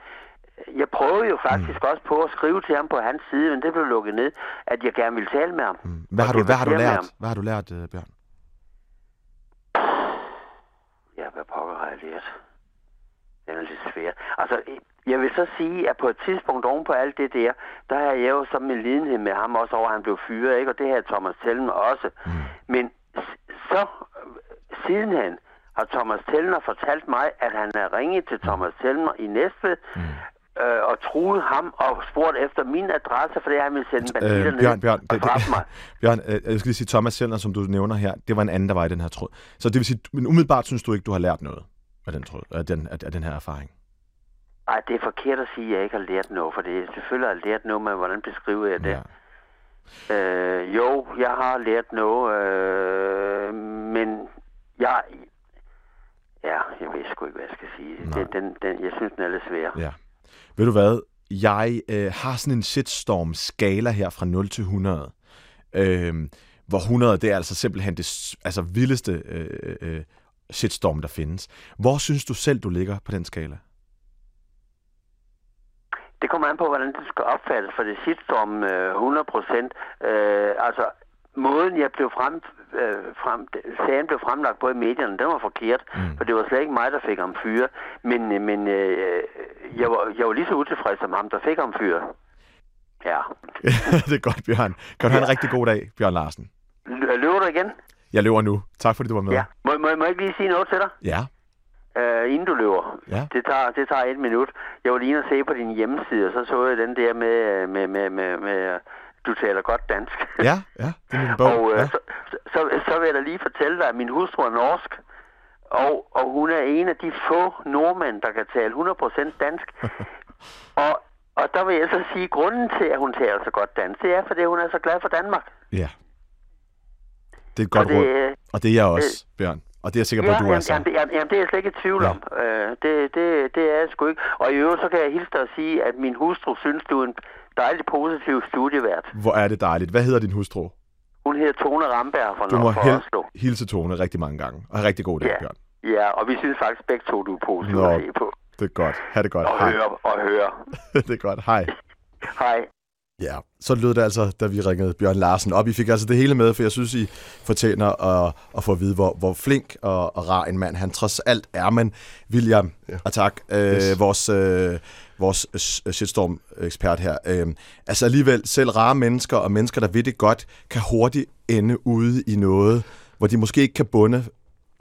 jeg 0.77 0.89
prøvede 0.89 1.29
jo 1.29 1.39
faktisk 1.49 1.79
mm. 1.83 1.89
også 1.91 2.03
på 2.05 2.23
at 2.23 2.31
skrive 2.31 2.61
til 2.61 2.77
ham 2.77 2.89
på 2.89 2.99
hans 3.01 3.23
side, 3.31 3.51
men 3.51 3.63
det 3.63 3.73
blev 3.73 3.85
lukket 3.85 4.15
ned, 4.15 4.33
at 4.67 4.85
jeg 4.85 4.93
gerne 4.93 5.15
ville 5.15 5.31
tale 5.31 5.53
med 5.53 5.65
ham. 5.65 5.79
Mm. 5.83 6.07
Hvad, 6.11 6.25
har 6.25 6.33
du, 6.33 6.45
hvad 6.45 6.55
har 6.55 6.65
du 6.65 6.71
lært? 6.71 7.13
Hvad 7.19 7.29
har 7.29 7.35
du 7.35 7.41
lært, 7.41 7.71
uh, 7.71 7.89
Bjørn? 7.93 8.11
Ja, 11.17 11.29
hvad 11.35 11.45
pokker 11.55 11.75
har 11.75 11.89
jeg 11.89 11.99
lært? 12.03 12.33
Den 13.47 13.57
er 13.57 13.61
lidt 13.61 13.81
svær. 13.95 14.13
Altså, 14.39 14.63
jeg 15.07 15.21
vil 15.21 15.31
så 15.35 15.47
sige, 15.57 15.91
at 15.91 15.97
på 15.97 16.09
et 16.09 16.17
tidspunkt 16.25 16.67
oven 16.67 16.85
på 16.85 16.93
alt 16.93 17.17
det 17.19 17.33
der, 17.33 17.53
der 17.91 17.99
har 17.99 18.13
jeg 18.13 18.31
jo 18.31 18.47
som 18.51 18.71
en 18.71 18.83
lidenhed 18.83 19.19
med 19.19 19.33
ham 19.33 19.55
også 19.55 19.77
over, 19.77 19.89
at 19.89 19.93
han 19.93 20.03
blev 20.03 20.19
fyret, 20.29 20.59
ikke? 20.59 20.71
Og 20.71 20.79
det 20.79 20.87
her 20.87 21.01
Thomas 21.01 21.35
Tellen 21.45 21.71
også. 21.71 22.11
Mm. 22.27 22.33
Men 22.67 22.91
så 23.71 23.87
sidenhen 24.87 25.39
har 25.77 25.87
Thomas 25.97 26.21
Tellner 26.31 26.61
fortalt 26.71 27.09
mig, 27.09 27.27
at 27.47 27.53
han 27.61 27.71
er 27.75 27.89
ringet 27.99 28.25
til 28.29 28.39
Thomas 28.41 28.73
Tellner 28.83 29.13
i 29.19 29.27
Næstved, 29.27 29.77
mm 29.97 30.03
øh, 30.61 30.81
og 30.91 30.97
truet 31.01 31.43
ham 31.43 31.75
og 31.79 32.03
spurgt 32.11 32.37
efter 32.47 32.65
min 32.65 32.91
adresse, 32.99 33.37
for 33.43 33.51
det 33.51 33.59
er, 33.59 33.63
han 33.63 33.75
ville 33.75 33.89
sende 33.91 34.13
banditter 34.13 34.53
øh, 34.53 34.61
Bjørn, 34.61 34.81
Bjørn, 34.81 35.01
og 35.11 35.15
det, 35.15 35.51
mig. 35.55 35.65
Bjørn, 36.01 36.21
øh, 36.29 36.35
jeg 36.53 36.59
skal 36.59 36.69
lige 36.69 36.81
sige, 36.81 36.91
Thomas 36.95 37.15
Sellner, 37.15 37.37
som 37.37 37.53
du 37.55 37.61
nævner 37.61 37.95
her, 37.95 38.13
det 38.29 38.37
var 38.37 38.43
en 38.43 38.49
anden, 38.49 38.69
der 38.69 38.75
var 38.75 38.85
i 38.85 38.89
den 38.89 39.01
her 39.01 39.09
tråd. 39.09 39.29
Så 39.59 39.69
det 39.69 39.79
vil 39.81 39.85
sige, 39.85 40.01
men 40.13 40.27
umiddelbart 40.27 40.67
synes 40.67 40.83
du 40.83 40.93
ikke, 40.93 41.05
du 41.05 41.13
har 41.13 41.19
lært 41.19 41.43
noget 41.43 41.63
af 42.07 42.13
den, 42.13 42.23
tråd, 42.23 42.43
af 42.51 42.67
den, 42.67 42.89
af, 42.91 42.99
af 43.07 43.13
den 43.13 43.23
her 43.23 43.33
erfaring? 43.33 43.71
Nej, 44.69 44.81
det 44.89 44.95
er 44.95 45.01
forkert 45.03 45.39
at 45.39 45.49
sige, 45.55 45.67
at 45.67 45.75
jeg 45.75 45.85
ikke 45.85 45.97
har 45.97 46.05
lært 46.13 46.31
noget, 46.31 46.55
for 46.55 46.63
det 46.63 46.79
er 46.79 46.87
selvfølgelig 46.95 47.29
har 47.29 47.41
lært 47.49 47.65
noget, 47.65 47.83
men 47.83 47.95
hvordan 47.97 48.23
beskriver 48.23 48.67
jeg 48.67 48.81
det? 48.85 48.91
Ja. 48.91 49.03
Øh, 50.15 50.77
jo, 50.77 51.07
jeg 51.19 51.31
har 51.31 51.59
lært 51.59 51.93
noget, 51.93 52.25
øh, 52.35 53.55
men 53.95 54.09
jeg, 54.79 55.03
ja, 56.45 56.61
jeg 56.81 56.89
ved 56.95 57.05
sgu 57.11 57.27
ikke, 57.27 57.39
hvad 57.39 57.49
jeg 57.49 57.57
skal 57.57 57.69
sige. 57.77 57.97
Den, 58.15 58.27
den, 58.33 58.57
den, 58.63 58.85
jeg 58.85 58.93
synes, 58.97 59.13
den 59.17 59.25
er 59.25 59.29
lidt 59.29 59.43
svær. 59.49 59.71
Ja. 59.79 59.93
Ved 60.57 60.67
du 60.67 60.73
hvad? 60.73 61.01
Jeg 61.31 61.83
øh, 61.89 62.13
har 62.23 62.37
sådan 62.37 62.59
en 62.59 62.63
shitstorm-skala 62.63 63.91
her 63.91 64.11
fra 64.11 64.27
0 64.27 64.49
til 64.49 64.63
100. 64.63 65.13
Øh, 65.75 66.15
hvor 66.69 66.79
100, 66.79 67.19
det 67.19 67.31
er 67.33 67.37
altså 67.37 67.55
simpelthen 67.55 67.95
det 67.97 68.35
altså, 68.45 68.63
vildeste 68.75 69.13
øh, 69.25 69.77
øh, 69.83 70.03
shitstorm, 70.51 71.01
der 71.01 71.09
findes. 71.09 71.49
Hvor 71.79 71.99
synes 71.99 72.25
du 72.25 72.35
selv, 72.35 72.59
du 72.59 72.69
ligger 72.69 72.97
på 73.07 73.13
den 73.13 73.25
skala? 73.25 73.59
Det 76.23 76.31
kommer 76.31 76.49
an 76.49 76.57
på, 76.57 76.67
hvordan 76.67 76.93
det 76.99 77.07
skal 77.13 77.25
opfattes, 77.25 77.71
for 77.77 77.83
det 77.83 77.97
shitstorm 78.03 78.65
øh, 78.65 78.95
100 78.95 79.25
procent. 79.35 79.71
Øh, 80.09 80.53
altså, 80.59 80.85
måden 81.37 81.79
jeg 81.79 81.91
blev 81.93 82.11
frem, 82.11 82.35
øh, 82.81 83.05
frem 83.23 83.49
sagen 83.87 84.07
blev 84.07 84.21
fremlagt 84.21 84.59
på 84.59 84.69
i 84.69 84.75
medierne, 84.75 85.19
den 85.19 85.27
var 85.27 85.39
forkert, 85.39 85.83
mm. 85.95 86.17
for 86.17 86.25
det 86.25 86.35
var 86.35 86.45
slet 86.49 86.61
ikke 86.61 86.73
mig, 86.73 86.93
der 86.93 87.01
fik 87.09 87.19
ham 87.19 87.35
fyre. 87.43 87.69
Men, 88.03 88.33
øh, 88.33 88.41
men 88.41 88.69
øh, 88.69 89.23
jeg, 89.81 89.89
var, 89.91 90.13
jeg 90.19 90.27
var 90.27 90.33
lige 90.33 90.47
så 90.47 90.55
utilfreds 90.55 91.01
som 91.01 91.13
ham, 91.13 91.31
der 91.31 91.39
fik 91.45 91.59
ham 91.59 91.75
fyre. 91.81 92.03
Ja. 93.05 93.21
det 94.09 94.17
er 94.19 94.25
godt, 94.29 94.43
Bjørn. 94.47 94.75
Kan 94.99 95.09
du 95.09 95.13
have 95.15 95.23
en 95.23 95.29
rigtig 95.29 95.51
god 95.51 95.67
dag, 95.67 95.91
Bjørn 95.99 96.15
Larsen? 96.15 96.51
Løber 97.23 97.39
du 97.39 97.47
igen? 97.47 97.71
Jeg 98.13 98.23
løber 98.23 98.43
nu. 98.43 98.63
Tak 98.79 98.97
fordi 98.97 99.09
du 99.09 99.15
var 99.15 99.23
med. 99.23 99.33
Ja. 99.33 99.45
Må, 99.65 99.73
må, 99.79 99.89
må 99.97 100.05
jeg 100.05 100.09
ikke 100.09 100.23
lige 100.23 100.35
sige 100.37 100.49
noget 100.49 100.69
til 100.69 100.79
dig? 100.79 100.89
Ja. 101.05 101.21
Uh, 102.01 102.33
inden 102.33 102.47
du 102.47 102.55
løber. 102.55 102.99
Ja. 103.09 103.27
Det 103.33 103.43
tager, 103.45 103.71
det 103.71 103.89
tager 103.89 104.05
et 104.05 104.19
minut. 104.19 104.51
Jeg 104.85 104.93
var 104.93 104.99
lige 104.99 105.19
at 105.19 105.25
se 105.31 105.45
på 105.45 105.53
din 105.53 105.75
hjemmeside, 105.75 106.27
og 106.27 106.33
så 106.33 106.45
så 106.51 106.67
jeg 106.67 106.77
den 106.77 106.97
der 106.97 107.15
med, 107.15 107.67
med, 107.67 107.87
med, 107.87 108.11
med, 108.11 108.39
med 108.39 108.79
du 109.27 109.35
taler 109.35 109.63
godt 109.63 109.89
dansk. 109.89 110.19
Ja, 110.49 110.57
ja, 110.79 110.91
det 111.11 111.17
er 111.19 111.23
min 111.29 111.37
bog. 111.39 111.47
og 111.47 111.63
uh, 111.63 111.71
ja. 111.77 111.87
så, 111.87 111.99
så, 112.53 112.61
så 112.89 112.99
vil 112.99 113.07
jeg 113.07 113.15
da 113.15 113.21
lige 113.21 113.39
fortælle 113.39 113.79
dig, 113.79 113.89
at 113.89 113.95
min 113.95 114.09
hustru 114.09 114.43
er 114.43 114.51
norsk, 114.51 114.91
og, 115.71 116.07
og 116.11 116.25
hun 116.33 116.51
er 116.51 116.63
en 116.63 116.89
af 116.89 116.97
de 116.97 117.13
få 117.29 117.55
nordmænd, 117.67 118.23
der 118.23 118.33
kan 118.33 118.47
tale 118.55 118.75
100% 118.75 119.31
dansk. 119.45 119.67
og, 120.85 120.93
og 121.35 121.47
der 121.55 121.65
vil 121.65 121.77
jeg 121.77 121.89
så 121.93 122.03
sige, 122.13 122.25
at 122.25 122.31
grunden 122.31 122.69
til, 122.79 122.85
at 122.85 122.99
hun 122.99 123.13
taler 123.13 123.39
så 123.45 123.51
godt 123.51 123.77
dansk, 123.77 124.03
det 124.03 124.15
er, 124.15 124.23
fordi 124.27 124.45
hun 124.45 124.59
er 124.59 124.69
så 124.71 124.79
glad 124.79 125.01
for 125.01 125.09
Danmark. 125.09 125.45
Ja. 125.73 125.89
Det 127.57 127.63
er 127.63 127.67
et 127.67 127.71
godt 127.71 127.89
det, 127.89 127.97
råd. 127.97 128.35
Og 128.53 128.63
det 128.63 128.71
er 128.71 128.75
jeg 128.75 128.85
også, 128.85 129.25
øh, 129.27 129.39
Bjørn. 129.39 129.63
Og 129.83 129.89
det 129.91 129.97
er 129.97 130.01
jeg 130.01 130.07
sikker 130.07 130.23
på, 130.23 130.31
ja, 130.31 130.35
at 130.35 130.41
du 130.41 130.45
jamen, 130.45 130.57
er 130.57 130.61
så. 130.61 130.73
Jamen, 130.73 131.15
jamen, 131.15 131.29
det 131.31 131.37
er 131.37 131.41
jeg 131.43 131.49
slet 131.51 131.59
ikke 131.59 131.73
i 131.77 131.81
tvivl 131.83 132.03
Ja. 132.03 132.11
om. 132.11 132.23
Øh, 132.43 132.69
det, 132.83 133.15
det, 133.15 133.55
det 133.55 133.65
er 133.73 133.79
jeg 133.81 133.89
sgu 133.91 134.07
ikke. 134.07 134.23
Og 134.39 134.53
i 134.53 134.57
øvrigt, 134.57 134.83
så 134.83 134.89
kan 134.89 134.99
jeg 135.05 135.13
hilse 135.13 135.31
dig 135.33 135.41
at 135.41 135.49
sige, 135.57 135.85
at 135.85 135.95
min 136.05 136.15
hustru 136.15 136.55
synes, 136.65 136.83
du 136.91 137.01
er 137.01 137.05
en 137.07 137.15
dejlig 137.57 137.85
positiv 137.91 138.37
studievært. 138.49 139.05
Hvor 139.15 139.35
er 139.35 139.49
det 139.49 139.61
dejligt. 139.61 139.91
Hvad 139.91 140.03
hedder 140.05 140.19
din 140.21 140.31
hustru? 140.33 140.69
Hun 141.27 141.37
hedder 141.37 141.53
Tone 141.53 141.85
Ramberg 141.87 142.35
fra 142.39 142.47
Du 142.49 142.57
må 142.57 142.63
Nord 142.63 142.75
for 142.75 142.81
hel- 142.83 142.95
Oslo. 142.97 143.23
hilse 143.35 143.67
Tone 143.67 143.95
rigtig 143.95 144.21
mange 144.21 144.39
gange. 144.39 144.59
Og 144.71 144.79
have 144.79 144.87
rigtig 144.89 145.05
god 145.05 145.21
dag, 145.21 145.29
Ja. 145.29 145.39
Bjørn. 145.39 145.57
Ja, 145.85 146.11
og 146.11 146.29
vi 146.29 146.37
synes 146.39 146.57
faktisk 146.63 146.87
begge 146.89 147.05
to, 147.11 147.23
du 147.23 147.35
er 147.35 147.39
positiv 147.47 147.77
Nå. 147.77 147.89
at 147.91 148.01
se 148.01 148.07
på. 148.19 148.33
Det 148.59 148.65
er 148.65 148.69
godt. 148.83 148.97
Ha' 149.13 149.23
det 149.23 149.31
godt. 149.31 149.47
Og 149.47 149.59
Hej. 149.59 149.71
høre, 149.73 149.89
og 150.03 150.21
høre. 150.29 150.51
det 151.09 151.11
er 151.11 151.17
godt. 151.17 151.41
Hej. 151.47 151.67
Hej. 152.43 152.59
Ja, 153.23 153.37
så 153.61 153.75
lød 153.75 153.95
det 153.95 154.03
altså, 154.03 154.37
da 154.41 154.47
vi 154.47 154.61
ringede 154.61 154.95
Bjørn 154.99 155.17
Larsen 155.17 155.53
op. 155.53 155.69
I 155.69 155.73
fik 155.73 155.89
altså 155.89 156.07
det 156.07 156.17
hele 156.17 156.35
med, 156.35 156.55
for 156.55 156.63
jeg 156.63 156.73
synes, 156.73 156.95
I 156.95 157.07
fortjener 157.45 158.03
at, 158.11 158.35
at 158.57 158.65
få 158.65 158.73
at 158.73 158.81
vide, 158.81 158.95
hvor, 158.95 159.17
hvor 159.19 159.33
flink 159.35 159.77
og, 159.83 160.17
og 160.17 160.29
rar 160.29 160.45
en 160.45 160.59
mand 160.59 160.77
han 160.77 160.91
trods 160.91 161.19
alt 161.21 161.49
er. 161.53 161.71
Men 161.71 161.93
William, 162.33 162.73
ja. 162.89 162.97
og 163.05 163.13
tak, 163.13 163.41
øh, 163.53 163.59
Yes. 163.59 164.01
vores, 164.01 164.29
øh, 164.29 164.79
vores 165.19 165.47
øh, 165.87 165.93
shitstorm-ekspert 165.93 167.01
her. 167.01 167.17
Øh, 167.27 167.47
altså 167.87 168.05
alligevel, 168.05 168.43
selv 168.45 168.71
rare 168.71 168.95
mennesker 168.95 169.37
og 169.37 169.53
mennesker, 169.53 169.81
der 169.81 169.89
ved 169.89 170.03
det 170.03 170.19
godt, 170.19 170.47
kan 170.71 170.83
hurtigt 170.91 171.27
ende 171.49 171.87
ude 171.87 172.23
i 172.27 172.37
noget, 172.37 172.83
hvor 173.19 173.27
de 173.27 173.37
måske 173.37 173.61
ikke 173.61 173.75
kan 173.75 173.87
bunde, 173.87 174.25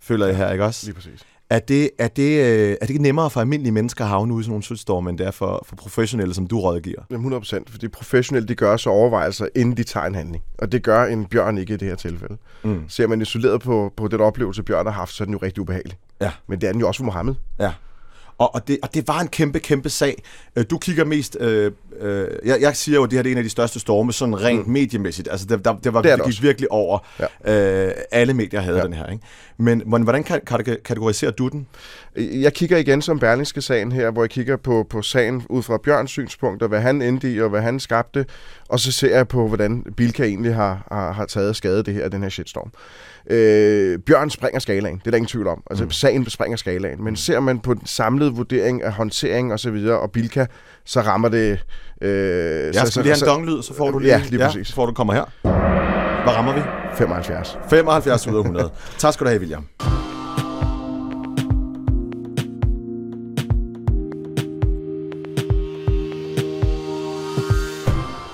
føler 0.01 0.25
jeg 0.25 0.37
her, 0.37 0.51
ikke 0.51 0.65
også? 0.65 0.85
Lige 0.85 0.95
præcis. 0.95 1.25
Er 1.49 1.59
det, 1.59 1.89
er, 1.99 2.07
det, 2.07 2.41
øh, 2.45 2.71
er 2.71 2.75
det 2.81 2.89
ikke 2.89 3.01
nemmere 3.01 3.29
for 3.29 3.39
almindelige 3.39 3.71
mennesker 3.71 4.03
at 4.03 4.09
havne 4.09 4.33
ude 4.33 4.41
i 4.41 4.43
sådan 4.43 4.51
nogle 4.51 4.63
shitstorm, 4.63 5.07
end 5.07 5.17
det 5.17 5.27
er 5.27 5.31
for, 5.31 5.65
for 5.65 5.75
professionelle, 5.75 6.33
som 6.33 6.47
du 6.47 6.59
rådgiver? 6.59 7.01
Jamen 7.09 7.19
100 7.19 7.41
procent, 7.41 7.69
fordi 7.69 7.87
professionelle, 7.87 8.47
de 8.47 8.55
gør 8.55 8.77
så 8.77 8.89
overvejelser, 8.89 9.47
inden 9.55 9.77
de 9.77 9.83
tager 9.83 10.05
en 10.05 10.15
handling. 10.15 10.43
Og 10.57 10.71
det 10.71 10.83
gør 10.83 11.05
en 11.05 11.25
bjørn 11.25 11.57
ikke 11.57 11.73
i 11.73 11.77
det 11.77 11.87
her 11.87 11.95
tilfælde. 11.95 12.37
Mm. 12.63 12.83
Ser 12.89 13.07
man 13.07 13.21
isoleret 13.21 13.61
på, 13.61 13.93
på 13.97 14.07
den 14.07 14.21
oplevelse, 14.21 14.63
bjørn 14.63 14.85
har 14.85 14.93
haft, 14.93 15.13
så 15.13 15.23
er 15.23 15.25
den 15.25 15.33
jo 15.33 15.39
rigtig 15.43 15.61
ubehagelig. 15.61 15.97
Ja. 16.21 16.31
Men 16.47 16.61
det 16.61 16.67
er 16.67 16.71
den 16.71 16.81
jo 16.81 16.87
også 16.87 16.97
for 16.97 17.05
Mohammed. 17.05 17.35
Ja. 17.59 17.71
Og, 18.37 18.55
og, 18.55 18.67
det, 18.67 18.77
og 18.81 18.93
det 18.93 19.07
var 19.07 19.19
en 19.19 19.27
kæmpe, 19.27 19.59
kæmpe 19.59 19.89
sag. 19.89 20.23
Øh, 20.55 20.65
Du 20.69 20.77
kigger 20.77 21.05
mest... 21.05 21.37
Øh, 21.39 21.71
øh, 21.99 22.27
jeg, 22.45 22.61
jeg 22.61 22.75
siger 22.75 22.95
jo, 22.95 23.03
at 23.03 23.11
det 23.11 23.17
her 23.17 23.23
det 23.23 23.29
er 23.29 23.31
en 23.31 23.37
af 23.37 23.43
de 23.43 23.49
største 23.49 23.79
storme, 23.79 24.13
sådan 24.13 24.41
rent 24.41 24.67
mm. 24.67 24.73
mediemæssigt. 24.73 25.27
Altså, 25.31 25.45
det, 25.45 25.65
der, 25.65 25.75
det, 25.83 25.93
var, 25.93 26.01
Det 26.01 26.11
det, 26.11 26.19
gik 26.19 26.27
også. 26.27 26.41
virkelig 26.41 26.71
over. 26.71 26.99
Ja. 27.45 27.87
Øh, 27.87 27.93
alle 28.11 28.33
medier 28.33 28.61
havde 28.61 28.77
ja. 28.77 28.83
Den 28.83 28.93
her. 28.93 29.07
Ikke? 29.07 29.23
Men 29.57 30.03
hvordan, 30.03 30.23
kategoriserer 30.85 31.31
du 31.31 31.47
den? 31.47 31.67
Jeg 32.15 32.53
kigger 32.53 32.77
igen 32.77 33.01
som 33.01 33.19
Berlingske 33.19 33.61
sagen 33.61 33.91
her, 33.91 34.11
hvor 34.11 34.23
jeg 34.23 34.29
kigger 34.29 34.57
på, 34.57 34.85
på 34.89 35.01
sagen 35.01 35.45
ud 35.49 35.63
fra 35.63 35.77
Bjørns 35.83 36.11
synspunkt, 36.11 36.63
og 36.63 36.69
hvad 36.69 36.81
han 36.81 37.01
endte 37.01 37.33
i, 37.33 37.41
og 37.41 37.49
hvad 37.49 37.61
han 37.61 37.79
skabte, 37.79 38.25
og 38.69 38.79
så 38.79 38.91
ser 38.91 39.15
jeg 39.15 39.27
på, 39.27 39.47
hvordan 39.47 39.85
Bilka 39.97 40.23
egentlig 40.23 40.55
har, 40.55 40.87
har, 40.91 41.11
har 41.11 41.25
taget 41.25 41.55
skade 41.55 41.83
det 41.83 41.93
her, 41.93 42.09
den 42.09 42.21
her 42.21 42.29
shitstorm. 42.29 42.71
Øh, 43.29 43.99
Bjørn 43.99 44.29
springer 44.29 44.59
skalaen, 44.59 44.97
det 44.97 45.07
er 45.07 45.11
der 45.11 45.17
ingen 45.17 45.27
tvivl 45.27 45.47
om. 45.47 45.63
Altså, 45.69 45.83
mm. 45.85 45.91
sagen 45.91 46.29
springer 46.29 46.57
skalaen. 46.57 47.03
Men 47.03 47.15
ser 47.15 47.39
man 47.39 47.59
på 47.59 47.73
den 47.73 47.85
samlede 47.85 48.30
vurdering 48.37 48.83
af 48.83 48.91
håndtering 48.93 49.53
og 49.53 49.59
så 49.59 49.71
videre, 49.71 49.99
og 49.99 50.11
Bilka, 50.11 50.45
så 50.85 51.01
rammer 51.01 51.29
det... 51.29 51.59
Øh, 52.01 52.09
Jeg 52.75 52.87
skal 52.87 53.03
lige 53.03 53.13
have 53.15 53.23
en 53.23 53.27
donglyd, 53.27 53.61
så 53.61 53.73
får 53.73 53.91
du 53.91 53.99
lige... 53.99 54.11
Ja, 54.11 54.21
lige 54.29 54.39
præcis. 54.45 54.67
så 54.67 54.73
får 54.73 54.85
du 54.85 54.93
kommer 54.93 55.13
her. 55.13 55.23
Hvad 56.23 56.33
rammer 56.33 56.53
vi? 56.53 56.61
75. 56.97 57.57
75 57.69 58.27
ud 58.27 58.33
af 58.35 58.39
100. 58.39 58.69
tak 58.97 59.13
skal 59.13 59.25
du 59.25 59.29
have, 59.29 59.39
William. 59.39 59.65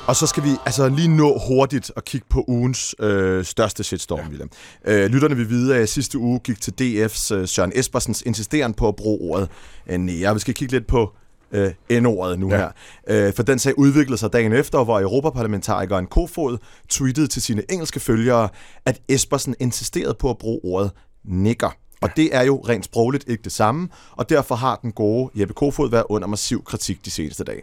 Og 0.08 0.15
så 0.15 0.28
skal 0.28 0.43
vi 0.43 0.50
altså 0.65 0.89
lige 0.89 1.08
nå 1.08 1.39
hurtigt 1.48 1.91
at 1.96 2.06
kigge 2.06 2.28
på 2.30 2.46
ugens 2.48 2.96
øh, 3.00 3.46
største 3.46 3.84
shitstorm, 3.84 4.20
ja. 4.20 4.28
William. 4.28 4.50
Øh, 4.86 5.06
lytterne 5.06 5.36
vil 5.36 5.50
vide, 5.50 5.74
at 5.74 5.80
jeg 5.80 5.89
sidste 5.89 6.17
uge 6.17 6.39
gik 6.39 6.62
til 6.62 6.74
DF's 6.82 7.34
øh, 7.34 7.48
Søren 7.48 7.72
Espersens 7.76 8.24
insisteren 8.26 8.74
på 8.74 8.88
at 8.88 8.96
bruge 8.96 9.32
ordet 9.32 9.50
øh, 9.88 9.98
nære. 10.00 10.34
Vi 10.34 10.39
skal 10.39 10.54
kigge 10.54 10.74
lidt 10.74 10.88
på 10.88 11.13
øh, 11.52 11.72
N-ordet 11.91 12.39
nu 12.39 12.50
ja. 12.50 12.58
Her. 12.58 12.70
Øh, 13.28 13.34
for 13.34 13.43
den 13.43 13.60
sag 13.60 13.80
udviklede 13.80 14.17
sig 14.17 14.34
dagen 14.34 14.54
efter, 14.54 14.84
hvor 14.84 15.00
Europaparlamentarikeren 15.00 16.06
Kofod 16.06 16.58
tweetede 16.89 17.28
til 17.28 17.41
sine 17.41 17.72
engelske 17.72 18.00
følgere, 18.00 18.50
at 18.86 19.02
Espersen 19.10 19.56
insisterede 19.60 20.15
på 20.20 20.30
at 20.30 20.38
bruge 20.38 20.60
ordet 20.63 20.91
nigger. 21.26 21.70
Og 22.01 22.10
det 22.15 22.36
er 22.36 22.43
jo 22.43 22.63
rent 22.69 22.86
sprogligt 22.86 23.23
ikke 23.27 23.43
det 23.43 23.51
samme, 23.51 23.89
og 24.12 24.29
derfor 24.29 24.55
har 24.55 24.79
den 24.81 24.91
gode 24.91 25.29
Jeppe 25.36 25.53
Kofod 25.53 25.89
været 25.89 26.03
under 26.10 26.27
massiv 26.27 26.63
kritik 26.63 27.05
de 27.05 27.12
seneste 27.12 27.43
dage. 27.43 27.62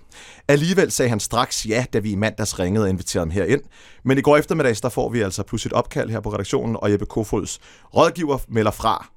Alligevel 0.49 0.90
sagde 0.90 1.09
han 1.09 1.20
straks 1.20 1.66
ja, 1.66 1.85
da 1.92 1.99
vi 1.99 2.11
i 2.11 2.14
mandags 2.14 2.59
ringede 2.59 2.85
og 2.85 2.90
inviterede 2.90 3.27
ham 3.27 3.31
herind. 3.31 3.62
Men 4.05 4.18
i 4.18 4.20
går 4.20 4.37
eftermiddags, 4.37 4.81
der 4.81 4.88
får 4.88 5.09
vi 5.09 5.20
altså 5.20 5.42
pludselig 5.42 5.70
et 5.70 5.73
opkald 5.73 6.11
her 6.11 6.20
på 6.20 6.33
redaktionen, 6.33 6.77
og 6.81 6.92
Jeppe 6.92 7.07
Kofods 7.07 7.61
rådgiver 7.94 8.38
melder 8.49 8.70
fra. 8.70 9.09